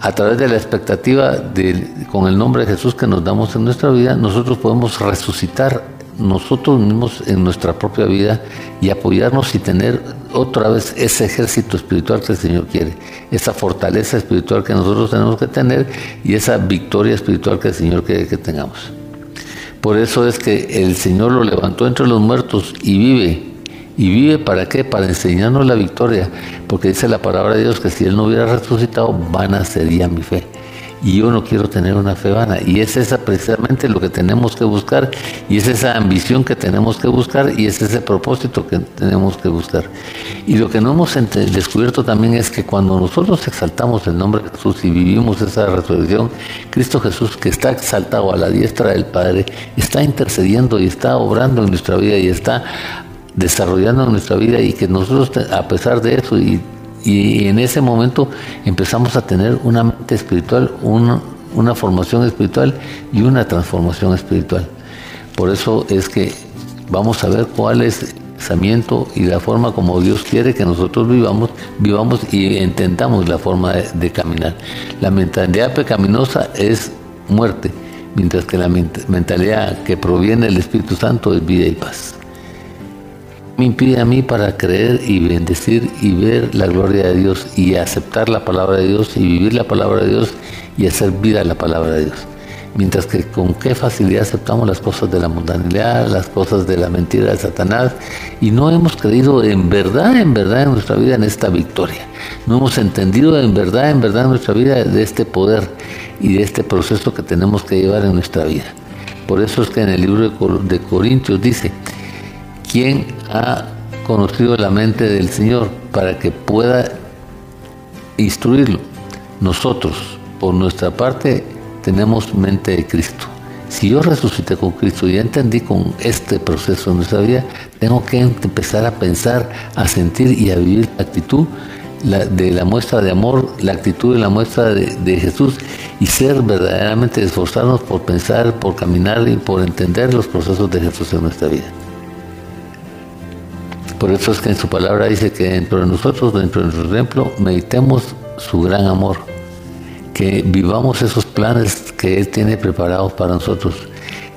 a 0.00 0.12
través 0.12 0.36
de 0.38 0.48
la 0.48 0.56
expectativa 0.56 1.36
de, 1.36 1.88
con 2.10 2.26
el 2.26 2.36
nombre 2.36 2.66
de 2.66 2.72
Jesús 2.72 2.96
que 2.96 3.06
nos 3.06 3.22
damos 3.22 3.54
en 3.54 3.64
nuestra 3.64 3.90
vida, 3.90 4.16
nosotros 4.16 4.58
podemos 4.58 4.98
resucitar 4.98 5.84
nosotros 6.18 6.80
mismos 6.80 7.22
en 7.28 7.44
nuestra 7.44 7.72
propia 7.78 8.06
vida 8.06 8.42
y 8.80 8.90
apoyarnos 8.90 9.54
y 9.54 9.60
tener 9.60 10.02
otra 10.32 10.68
vez 10.70 10.92
ese 10.96 11.26
ejército 11.26 11.76
espiritual 11.76 12.20
que 12.20 12.32
el 12.32 12.38
Señor 12.38 12.66
quiere, 12.66 12.96
esa 13.30 13.52
fortaleza 13.52 14.16
espiritual 14.16 14.64
que 14.64 14.72
nosotros 14.72 15.10
tenemos 15.10 15.36
que 15.36 15.46
tener 15.46 15.86
y 16.24 16.34
esa 16.34 16.56
victoria 16.58 17.14
espiritual 17.14 17.60
que 17.60 17.68
el 17.68 17.74
Señor 17.74 18.02
quiere 18.02 18.26
que 18.26 18.36
tengamos. 18.36 18.97
Por 19.88 19.96
eso 19.96 20.28
es 20.28 20.38
que 20.38 20.84
el 20.84 20.96
Señor 20.96 21.32
lo 21.32 21.42
levantó 21.42 21.86
entre 21.86 22.06
los 22.06 22.20
muertos 22.20 22.74
y 22.82 22.98
vive 22.98 23.42
¿Y 23.96 24.10
vive 24.10 24.38
para 24.38 24.68
qué? 24.68 24.84
Para 24.84 25.06
enseñarnos 25.06 25.64
la 25.64 25.76
victoria. 25.76 26.28
Porque 26.66 26.88
dice 26.88 27.08
la 27.08 27.22
palabra 27.22 27.54
de 27.54 27.62
Dios 27.62 27.80
que 27.80 27.88
si 27.88 28.04
Él 28.04 28.14
no 28.14 28.24
hubiera 28.24 28.44
resucitado, 28.44 29.18
vana 29.32 29.64
sería 29.64 30.06
mi 30.06 30.20
fe. 30.20 30.44
Y 31.02 31.18
yo 31.18 31.30
no 31.30 31.44
quiero 31.44 31.68
tener 31.68 31.94
una 31.94 32.16
fe 32.16 32.30
vana. 32.30 32.58
Y 32.64 32.80
es 32.80 32.96
esa 32.96 33.18
precisamente 33.18 33.88
lo 33.88 34.00
que 34.00 34.08
tenemos 34.08 34.56
que 34.56 34.64
buscar. 34.64 35.10
Y 35.48 35.58
es 35.58 35.68
esa 35.68 35.96
ambición 35.96 36.44
que 36.44 36.56
tenemos 36.56 36.96
que 36.98 37.08
buscar. 37.08 37.58
Y 37.58 37.66
es 37.66 37.80
ese 37.80 38.00
propósito 38.00 38.66
que 38.66 38.78
tenemos 38.78 39.36
que 39.36 39.48
buscar. 39.48 39.84
Y 40.46 40.56
lo 40.56 40.68
que 40.68 40.80
no 40.80 40.92
hemos 40.92 41.14
descubierto 41.52 42.04
también 42.04 42.34
es 42.34 42.50
que 42.50 42.64
cuando 42.64 42.98
nosotros 42.98 43.46
exaltamos 43.46 44.06
el 44.06 44.16
nombre 44.16 44.42
de 44.42 44.50
Jesús 44.50 44.84
y 44.84 44.90
vivimos 44.90 45.40
esa 45.42 45.66
resurrección, 45.66 46.30
Cristo 46.70 47.00
Jesús 47.00 47.36
que 47.36 47.48
está 47.48 47.70
exaltado 47.70 48.32
a 48.32 48.36
la 48.36 48.48
diestra 48.48 48.90
del 48.90 49.04
Padre, 49.04 49.46
está 49.76 50.02
intercediendo 50.02 50.78
y 50.78 50.86
está 50.86 51.16
obrando 51.16 51.62
en 51.62 51.70
nuestra 51.70 51.96
vida 51.96 52.16
y 52.16 52.28
está 52.28 52.64
desarrollando 53.34 54.06
nuestra 54.06 54.36
vida 54.36 54.60
y 54.60 54.72
que 54.72 54.88
nosotros, 54.88 55.30
a 55.52 55.68
pesar 55.68 56.00
de 56.02 56.16
eso, 56.16 56.38
y, 56.38 56.60
en 57.04 57.58
ese 57.58 57.80
momento 57.80 58.28
empezamos 58.64 59.16
a 59.16 59.26
tener 59.26 59.58
una 59.64 59.84
mente 59.84 60.14
espiritual, 60.14 60.72
una, 60.82 61.74
formación 61.74 62.24
espiritual 62.24 62.74
y 63.12 63.22
una 63.22 63.46
transformación 63.46 64.14
espiritual. 64.14 64.68
Por 65.36 65.50
eso 65.50 65.86
es 65.88 66.08
que 66.08 66.32
vamos 66.90 67.22
a 67.24 67.28
ver 67.28 67.46
cuál 67.46 67.82
es 67.82 68.14
y 69.14 69.24
la 69.24 69.40
forma 69.40 69.72
como 69.72 70.00
Dios 70.00 70.22
quiere 70.22 70.54
que 70.54 70.64
nosotros 70.64 71.08
vivamos, 71.08 71.50
vivamos 71.80 72.20
y 72.32 72.56
entendamos 72.56 73.28
la 73.28 73.36
forma 73.36 73.74
de, 73.74 73.88
de 73.94 74.10
caminar. 74.10 74.54
La 75.00 75.10
mentalidad 75.10 75.74
pecaminosa 75.74 76.48
es 76.54 76.92
muerte, 77.28 77.70
mientras 78.14 78.44
que 78.44 78.56
la 78.56 78.68
mentalidad 78.68 79.82
que 79.82 79.96
proviene 79.96 80.46
del 80.46 80.56
Espíritu 80.56 80.94
Santo 80.94 81.34
es 81.34 81.44
vida 81.44 81.66
y 81.66 81.72
paz 81.72 82.17
me 83.58 83.64
impide 83.64 84.00
a 84.00 84.04
mí 84.04 84.22
para 84.22 84.56
creer 84.56 85.00
y 85.04 85.18
bendecir 85.18 85.90
y 86.00 86.12
ver 86.12 86.54
la 86.54 86.68
gloria 86.68 87.08
de 87.08 87.16
Dios 87.16 87.48
y 87.56 87.74
aceptar 87.74 88.28
la 88.28 88.44
palabra 88.44 88.76
de 88.76 88.86
Dios 88.86 89.16
y 89.16 89.20
vivir 89.20 89.52
la 89.52 89.64
palabra 89.64 90.02
de 90.04 90.10
Dios 90.10 90.30
y 90.76 90.86
hacer 90.86 91.10
vida 91.10 91.42
la 91.42 91.56
palabra 91.56 91.90
de 91.90 92.04
Dios. 92.04 92.18
Mientras 92.76 93.06
que 93.06 93.24
con 93.24 93.54
qué 93.54 93.74
facilidad 93.74 94.22
aceptamos 94.22 94.68
las 94.68 94.78
cosas 94.78 95.10
de 95.10 95.18
la 95.18 95.26
mundanidad, 95.26 96.06
las 96.06 96.28
cosas 96.28 96.68
de 96.68 96.76
la 96.76 96.88
mentira 96.88 97.32
de 97.32 97.36
Satanás 97.36 97.94
y 98.40 98.52
no 98.52 98.70
hemos 98.70 98.94
creído 98.94 99.42
en 99.42 99.68
verdad, 99.68 100.16
en 100.16 100.34
verdad 100.34 100.62
en 100.62 100.72
nuestra 100.74 100.94
vida 100.94 101.16
en 101.16 101.24
esta 101.24 101.48
victoria. 101.48 102.06
No 102.46 102.58
hemos 102.58 102.78
entendido 102.78 103.40
en 103.40 103.54
verdad, 103.54 103.90
en 103.90 104.00
verdad 104.00 104.22
en 104.22 104.30
nuestra 104.30 104.54
vida 104.54 104.84
de 104.84 105.02
este 105.02 105.24
poder 105.24 105.68
y 106.20 106.34
de 106.34 106.44
este 106.44 106.62
proceso 106.62 107.12
que 107.12 107.24
tenemos 107.24 107.64
que 107.64 107.80
llevar 107.80 108.04
en 108.04 108.14
nuestra 108.14 108.44
vida. 108.44 108.72
Por 109.26 109.42
eso 109.42 109.62
es 109.62 109.70
que 109.70 109.82
en 109.82 109.88
el 109.88 110.00
libro 110.00 110.30
de 110.60 110.78
Corintios 110.78 111.40
dice, 111.40 111.72
¿quién 112.70 113.06
ha 113.30 113.64
conocido 114.06 114.56
la 114.56 114.70
mente 114.70 115.04
del 115.04 115.28
Señor 115.28 115.68
para 115.92 116.18
que 116.18 116.30
pueda 116.30 116.92
instruirlo. 118.16 118.80
Nosotros, 119.40 120.18
por 120.40 120.54
nuestra 120.54 120.90
parte, 120.90 121.44
tenemos 121.82 122.34
mente 122.34 122.72
de 122.76 122.86
Cristo. 122.86 123.26
Si 123.68 123.90
yo 123.90 124.00
resucité 124.00 124.56
con 124.56 124.70
Cristo 124.72 125.06
y 125.06 125.18
entendí 125.18 125.60
con 125.60 125.94
este 126.00 126.38
proceso 126.40 126.90
en 126.90 126.96
nuestra 126.96 127.20
vida, 127.20 127.44
tengo 127.78 128.04
que 128.04 128.18
empezar 128.20 128.86
a 128.86 128.92
pensar, 128.92 129.48
a 129.76 129.86
sentir 129.86 130.40
y 130.40 130.50
a 130.50 130.56
vivir 130.56 130.88
la 130.96 131.04
actitud 131.04 131.46
de 132.02 132.50
la 132.50 132.64
muestra 132.64 133.02
de 133.02 133.10
amor, 133.10 133.54
la 133.60 133.72
actitud 133.72 134.16
y 134.16 134.20
la 134.20 134.30
muestra 134.30 134.72
de, 134.72 134.96
de, 135.04 135.20
Jesús 135.20 135.56
y 136.00 136.06
ser 136.06 136.40
verdaderamente 136.42 137.22
esforzarnos 137.22 137.82
por 137.82 138.02
pensar, 138.02 138.54
por 138.54 138.76
caminar 138.76 139.28
y 139.28 139.36
por 139.36 139.62
entender 139.62 140.14
los 140.14 140.26
procesos 140.28 140.70
de 140.70 140.80
Jesús 140.80 141.12
en 141.12 141.22
nuestra 141.22 141.48
vida. 141.48 141.70
Por 143.98 144.12
eso 144.12 144.30
es 144.30 144.40
que 144.40 144.50
en 144.50 144.56
su 144.56 144.68
palabra 144.68 145.06
dice 145.06 145.32
que 145.32 145.50
dentro 145.50 145.80
de 145.80 145.86
nosotros, 145.86 146.32
dentro 146.32 146.60
de 146.60 146.68
nuestro 146.68 146.88
templo, 146.88 147.32
meditemos 147.40 148.14
su 148.36 148.62
gran 148.62 148.86
amor, 148.86 149.16
que 150.14 150.42
vivamos 150.46 151.02
esos 151.02 151.26
planes 151.26 151.92
que 151.92 152.18
Él 152.18 152.28
tiene 152.28 152.56
preparados 152.56 153.12
para 153.14 153.34
nosotros, 153.34 153.74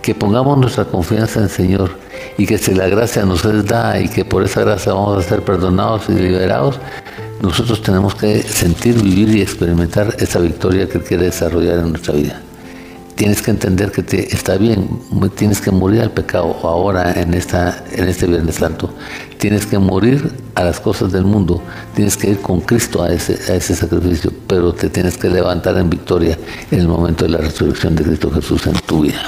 que 0.01 0.15
pongamos 0.15 0.57
nuestra 0.57 0.85
confianza 0.85 1.39
en 1.39 1.45
el 1.45 1.51
Señor 1.51 1.91
y 2.39 2.47
que 2.47 2.57
si 2.57 2.73
la 2.73 2.87
gracia 2.87 3.23
nos 3.23 3.45
es 3.45 3.63
dada 3.65 3.99
y 3.99 4.09
que 4.09 4.25
por 4.25 4.43
esa 4.43 4.61
gracia 4.61 4.93
vamos 4.93 5.23
a 5.23 5.29
ser 5.29 5.43
perdonados 5.43 6.09
y 6.09 6.13
liberados, 6.13 6.79
nosotros 7.39 7.83
tenemos 7.83 8.15
que 8.15 8.41
sentir, 8.41 8.95
vivir 8.99 9.29
y 9.29 9.41
experimentar 9.41 10.15
esa 10.17 10.39
victoria 10.39 10.89
que 10.89 10.97
Él 10.97 11.03
quiere 11.03 11.25
desarrollar 11.25 11.77
en 11.79 11.89
nuestra 11.91 12.15
vida 12.15 12.41
tienes 13.21 13.43
que 13.43 13.51
entender 13.51 13.91
que 13.91 14.01
te, 14.01 14.33
está 14.33 14.57
bien, 14.57 14.99
tienes 15.35 15.61
que 15.61 15.69
morir 15.69 16.01
al 16.01 16.09
pecado 16.09 16.57
ahora 16.63 17.21
en, 17.21 17.35
esta, 17.35 17.85
en 17.91 18.07
este 18.07 18.25
Viernes 18.25 18.55
Santo. 18.55 18.91
Tienes 19.37 19.67
que 19.67 19.77
morir 19.77 20.31
a 20.55 20.63
las 20.63 20.79
cosas 20.79 21.11
del 21.11 21.25
mundo, 21.25 21.61
tienes 21.93 22.17
que 22.17 22.31
ir 22.31 22.39
con 22.39 22.61
Cristo 22.61 23.03
a 23.03 23.13
ese, 23.13 23.33
a 23.51 23.55
ese 23.55 23.75
sacrificio, 23.75 24.33
pero 24.47 24.73
te 24.73 24.89
tienes 24.89 25.19
que 25.19 25.29
levantar 25.29 25.77
en 25.77 25.87
victoria 25.87 26.35
en 26.71 26.79
el 26.79 26.87
momento 26.87 27.25
de 27.25 27.29
la 27.29 27.37
resurrección 27.37 27.95
de 27.95 28.05
Cristo 28.05 28.31
Jesús 28.31 28.65
en 28.65 28.73
tu 28.87 29.01
vida. 29.01 29.21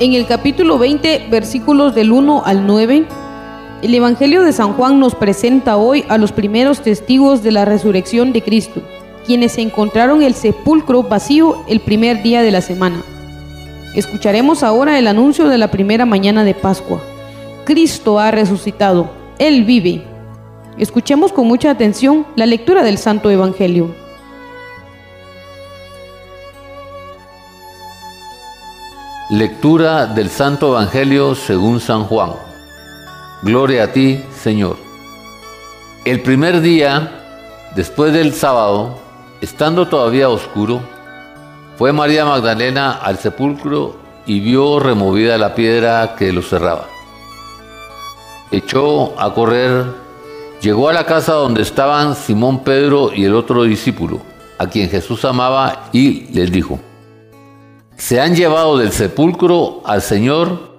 En 0.00 0.14
el 0.14 0.26
capítulo 0.26 0.78
20, 0.78 1.26
versículos 1.30 1.94
del 1.94 2.10
1 2.10 2.42
al 2.46 2.66
9, 2.66 3.04
el 3.82 3.94
Evangelio 3.94 4.42
de 4.42 4.54
San 4.54 4.72
Juan 4.72 4.98
nos 4.98 5.14
presenta 5.14 5.76
hoy 5.76 6.06
a 6.08 6.16
los 6.16 6.32
primeros 6.32 6.80
testigos 6.80 7.42
de 7.42 7.52
la 7.52 7.66
resurrección 7.66 8.32
de 8.32 8.40
Cristo, 8.40 8.80
quienes 9.26 9.58
encontraron 9.58 10.22
el 10.22 10.32
sepulcro 10.32 11.02
vacío 11.02 11.62
el 11.68 11.80
primer 11.80 12.22
día 12.22 12.40
de 12.40 12.50
la 12.50 12.62
semana. 12.62 13.02
Escucharemos 13.94 14.62
ahora 14.62 14.98
el 14.98 15.06
anuncio 15.06 15.48
de 15.48 15.58
la 15.58 15.70
primera 15.70 16.06
mañana 16.06 16.44
de 16.44 16.54
Pascua. 16.54 17.02
Cristo 17.66 18.18
ha 18.18 18.30
resucitado, 18.30 19.10
Él 19.38 19.64
vive. 19.64 20.02
Escuchemos 20.78 21.30
con 21.30 21.46
mucha 21.46 21.70
atención 21.70 22.26
la 22.36 22.46
lectura 22.46 22.84
del 22.84 22.96
Santo 22.96 23.30
Evangelio. 23.30 23.94
Lectura 29.30 30.06
del 30.06 30.28
Santo 30.28 30.72
Evangelio 30.72 31.36
según 31.36 31.78
San 31.78 32.02
Juan. 32.02 32.32
Gloria 33.42 33.84
a 33.84 33.92
ti, 33.92 34.24
Señor. 34.36 34.76
El 36.04 36.20
primer 36.20 36.60
día, 36.60 37.70
después 37.76 38.12
del 38.12 38.34
sábado, 38.34 38.98
estando 39.40 39.86
todavía 39.86 40.28
oscuro, 40.28 40.80
fue 41.78 41.92
María 41.92 42.24
Magdalena 42.24 42.90
al 42.90 43.18
sepulcro 43.18 43.94
y 44.26 44.40
vio 44.40 44.80
removida 44.80 45.38
la 45.38 45.54
piedra 45.54 46.16
que 46.18 46.32
lo 46.32 46.42
cerraba. 46.42 46.88
Echó 48.50 49.14
a 49.16 49.32
correr, 49.32 49.84
llegó 50.60 50.88
a 50.88 50.92
la 50.92 51.06
casa 51.06 51.34
donde 51.34 51.62
estaban 51.62 52.16
Simón 52.16 52.64
Pedro 52.64 53.12
y 53.14 53.26
el 53.26 53.36
otro 53.36 53.62
discípulo, 53.62 54.22
a 54.58 54.66
quien 54.66 54.90
Jesús 54.90 55.24
amaba, 55.24 55.84
y 55.92 56.22
les 56.32 56.50
dijo, 56.50 56.80
se 58.00 58.18
han 58.18 58.34
llevado 58.34 58.78
del 58.78 58.92
sepulcro 58.92 59.82
al 59.84 60.00
Señor 60.00 60.70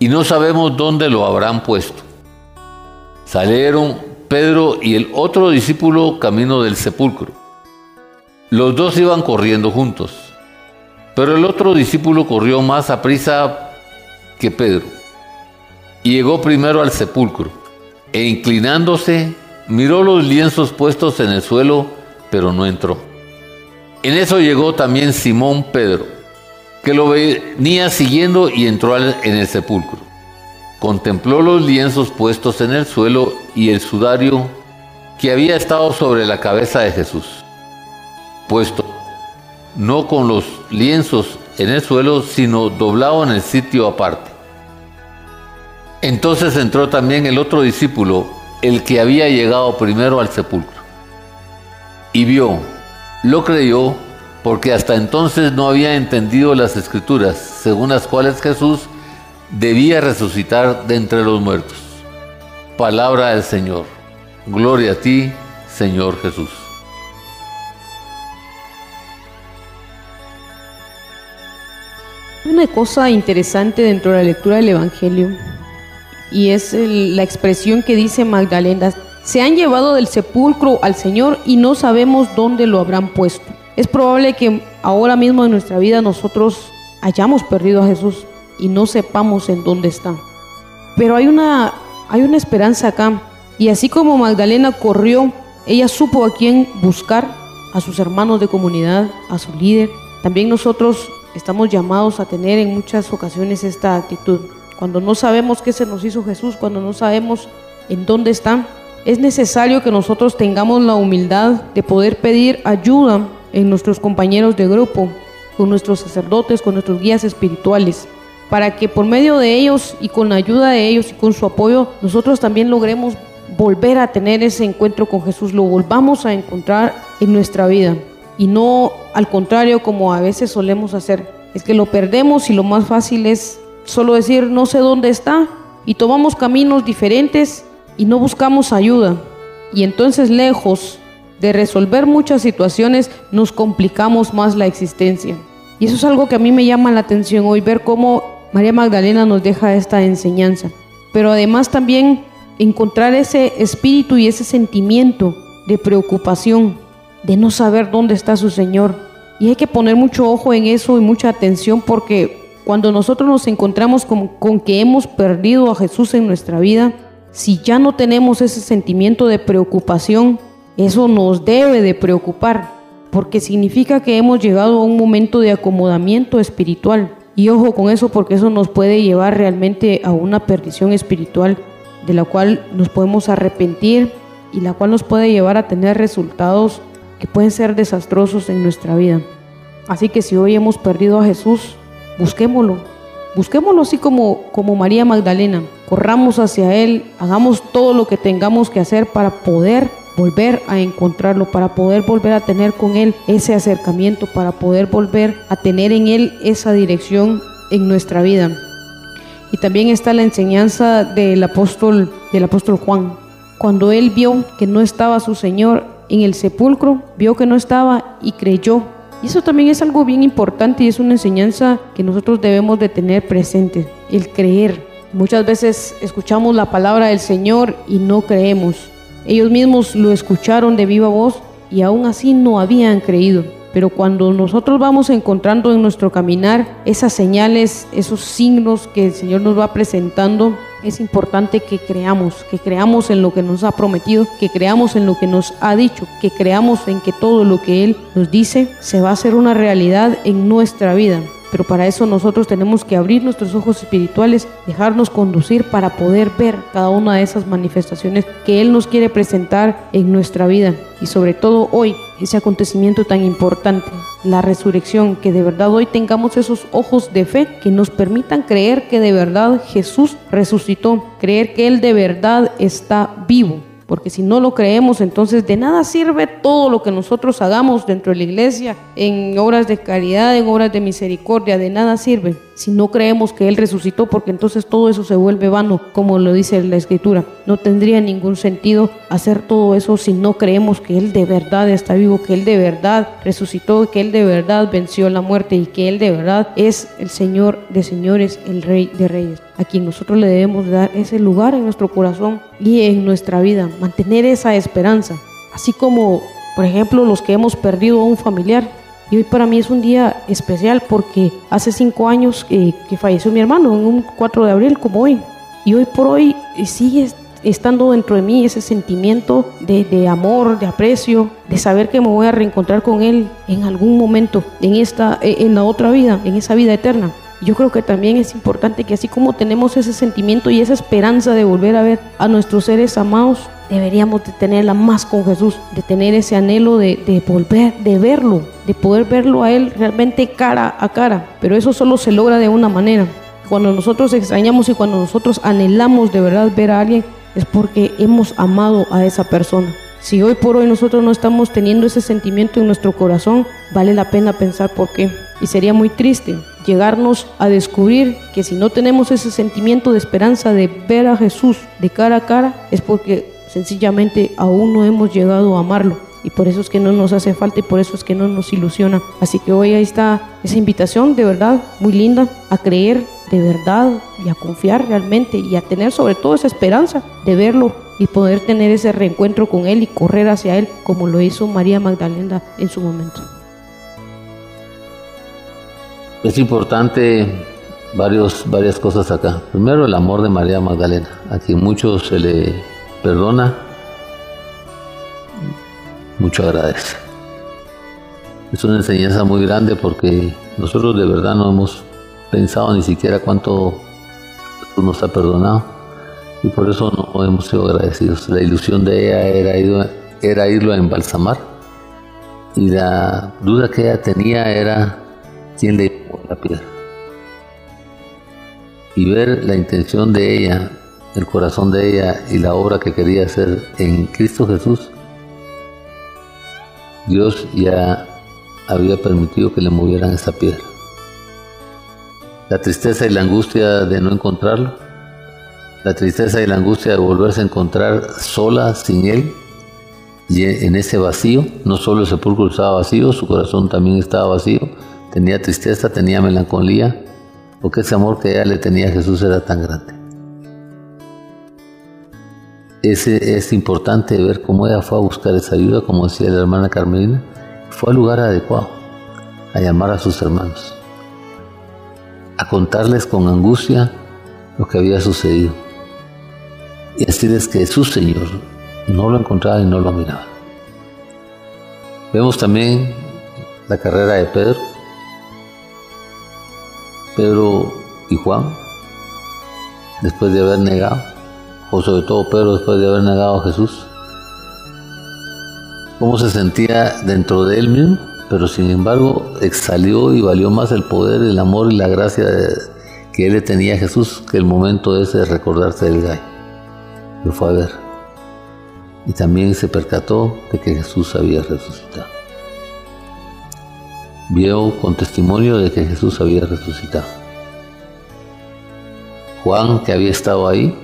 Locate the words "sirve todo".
275.84-276.70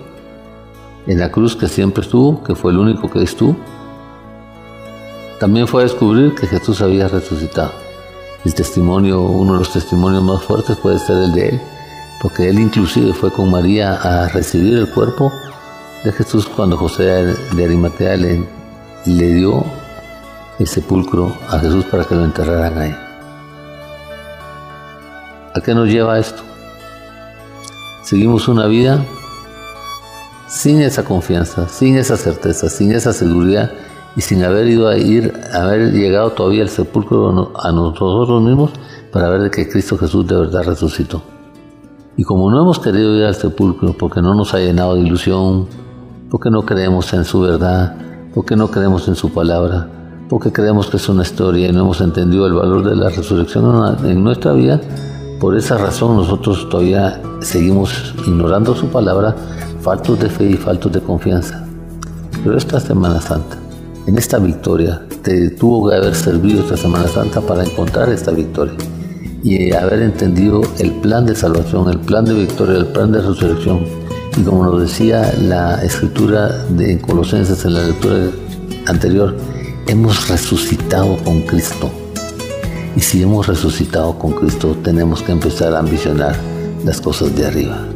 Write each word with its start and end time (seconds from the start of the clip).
en 1.07 1.19
la 1.19 1.31
cruz 1.31 1.57
que 1.57 1.69
siempre 1.69 2.03
estuvo, 2.03 2.45
que 2.45 2.55
fue 2.55 2.71
el 2.71 2.79
único 2.79 3.11
que 3.11 3.23
estuvo, 3.23 3.57
también 5.41 5.67
fue 5.67 5.83
a 5.83 5.87
descubrir 5.87 6.35
que 6.37 6.47
Jesús 6.47 6.81
había 6.81 7.09
resucitado. 7.09 7.73
El 8.45 8.55
testimonio, 8.55 9.21
uno 9.23 9.55
de 9.55 9.59
los 9.61 9.73
testimonios 9.73 10.23
más 10.23 10.43
fuertes 10.43 10.77
puede 10.77 11.01
ser 11.01 11.17
el 11.17 11.33
de 11.33 11.49
él, 11.49 11.61
porque 12.21 12.49
él 12.49 12.61
inclusive 12.61 13.13
fue 13.13 13.33
con 13.33 13.51
María 13.51 13.95
a 13.95 14.29
recibir 14.29 14.75
el 14.75 14.89
cuerpo 14.89 15.33
de 16.05 16.13
Jesús 16.13 16.47
cuando 16.47 16.77
José 16.77 17.35
de 17.55 17.65
Arimatea 17.65 18.17
le, 18.17 18.45
le 19.07 19.35
dio 19.35 19.65
el 20.61 20.69
sepulcro 20.69 21.37
a 21.49 21.59
Jesús 21.59 21.85
para 21.87 22.05
que 22.05 22.15
lo 22.15 22.25
enterraran 22.25 22.79
ahí. 22.79 23.12
¿A 25.55 25.61
qué 25.61 25.75
nos 25.75 25.89
lleva 25.89 26.19
esto? 26.19 26.43
Seguimos 28.03 28.49
una 28.49 28.67
vida 28.67 29.05
sin 30.49 30.81
esa 30.81 31.05
confianza, 31.05 31.69
sin 31.69 31.99
esa 31.99 32.17
certeza, 32.17 32.71
sin 32.71 32.93
esa 32.93 33.13
seguridad 33.13 33.71
y 34.17 34.23
sin 34.23 34.45
haber 34.45 34.67
ido 34.69 34.89
a 34.89 34.97
ir, 34.97 35.31
haber 35.53 35.93
llegado 35.93 36.31
todavía 36.31 36.63
al 36.63 36.71
sepulcro 36.71 37.53
a 37.55 37.71
nosotros 37.71 38.43
mismos 38.43 38.71
para 39.13 39.29
ver 39.29 39.51
que 39.51 39.69
Cristo 39.69 39.99
Jesús 39.99 40.27
de 40.27 40.37
verdad 40.37 40.65
resucitó. 40.65 41.23
Y 42.17 42.25
como 42.25 42.51
no 42.51 42.63
hemos 42.63 42.79
querido 42.79 43.15
ir 43.15 43.25
al 43.25 43.35
sepulcro 43.35 43.93
porque 43.93 44.23
no 44.23 44.35
nos 44.35 44.55
ha 44.55 44.59
llenado 44.59 44.95
de 44.95 45.03
ilusión, 45.03 45.67
porque 46.31 46.51
no 46.51 46.63
creemos 46.63 47.13
en 47.13 47.27
su 47.27 47.41
verdad, 47.41 47.95
porque 48.35 48.57
no 48.57 48.71
creemos 48.71 49.07
en 49.07 49.17
su 49.17 49.31
palabra, 49.31 49.87
porque 50.31 50.51
creemos 50.51 50.87
que 50.87 50.97
es 50.97 51.07
una 51.11 51.23
historia 51.23 51.69
y 51.69 51.73
no 51.73 51.81
hemos 51.81 52.01
entendido 52.01 52.47
el 52.47 52.55
valor 52.55 52.89
de 52.89 52.97
la 52.97 53.11
resurrección 53.11 53.99
en 54.03 54.25
nuestra 54.25 54.55
vida, 54.55 54.81
por 55.43 55.57
esa 55.57 55.77
razón 55.77 56.15
nosotros 56.15 56.69
todavía 56.69 57.21
seguimos 57.41 58.15
ignorando 58.29 58.77
su 58.77 58.87
palabra, 58.87 59.35
faltos 59.81 60.21
de 60.21 60.29
fe 60.29 60.51
y 60.51 60.53
faltos 60.55 60.93
de 60.93 61.01
confianza. 61.01 61.67
Pero 62.45 62.57
esta 62.57 62.79
Semana 62.79 63.21
Santa, 63.21 63.59
en 64.07 64.17
esta 64.17 64.39
victoria, 64.39 65.03
te 65.25 65.51
tuvo 65.51 65.89
que 65.89 65.97
haber 65.97 66.15
servido 66.15 66.63
esta 66.63 66.77
Semana 66.77 67.09
Santa 67.09 67.41
para 67.41 67.65
encontrar 67.65 68.09
esta 68.11 68.31
victoria 68.31 68.77
y 69.43 69.73
haber 69.73 70.03
entendido 70.03 70.63
el 70.79 70.93
plan 71.01 71.27
de 71.27 71.35
salvación, 71.35 71.91
el 71.91 71.99
plan 71.99 72.25
de 72.25 72.35
victoria, 72.35 72.77
el 72.77 72.87
plan 72.87 73.11
de 73.11 73.21
resurrección. 73.23 73.81
Y 74.37 74.43
como 74.45 74.65
nos 74.67 74.83
decía 74.83 75.35
la 75.43 75.83
escritura 75.83 76.51
de 76.69 77.01
Colosenses 77.01 77.65
en 77.65 77.75
la 77.75 77.83
lectura 77.83 78.31
anterior, 78.87 79.37
hemos 79.89 80.29
resucitado 80.29 81.17
con 81.25 81.43
Cristo. 81.43 81.91
Y 82.95 83.01
si 83.01 83.23
hemos 83.23 83.47
resucitado 83.47 84.19
con 84.19 84.33
Cristo, 84.33 84.77
tenemos 84.83 85.23
que 85.23 85.33
empezar 85.33 85.75
a 85.75 85.79
ambicionar 85.79 86.37
las 86.85 87.01
cosas 87.01 87.35
de 87.35 87.47
arriba. 87.47 87.87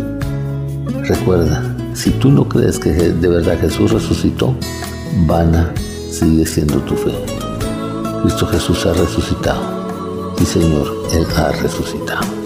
Recuerda, 1.02 1.76
si 1.94 2.10
tú 2.10 2.30
no 2.30 2.48
crees 2.48 2.78
que 2.78 2.90
de 2.90 3.28
verdad 3.28 3.60
Jesús 3.60 3.92
resucitó, 3.92 4.54
vana 5.26 5.72
sigue 6.10 6.46
siendo 6.46 6.78
tu 6.80 6.94
fe. 6.94 7.12
Cristo 8.22 8.46
Jesús 8.46 8.86
ha 8.86 8.92
resucitado. 8.94 10.34
Sí, 10.38 10.46
Señor, 10.46 10.92
Él 11.12 11.26
ha 11.36 11.52
resucitado. 11.52 12.45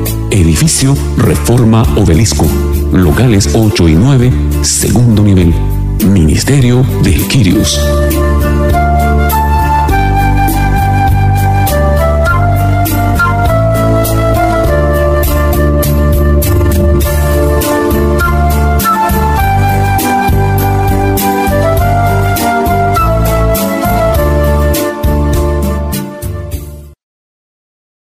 edificio 0.31 0.95
Reforma 1.17 1.83
Obelisco, 1.95 2.45
locales 2.91 3.49
8 3.53 3.89
y 3.89 3.95
9, 3.95 4.31
segundo 4.61 5.23
nivel, 5.23 5.53
Ministerio 6.05 6.85
de 7.03 7.13
Quirios. 7.27 7.79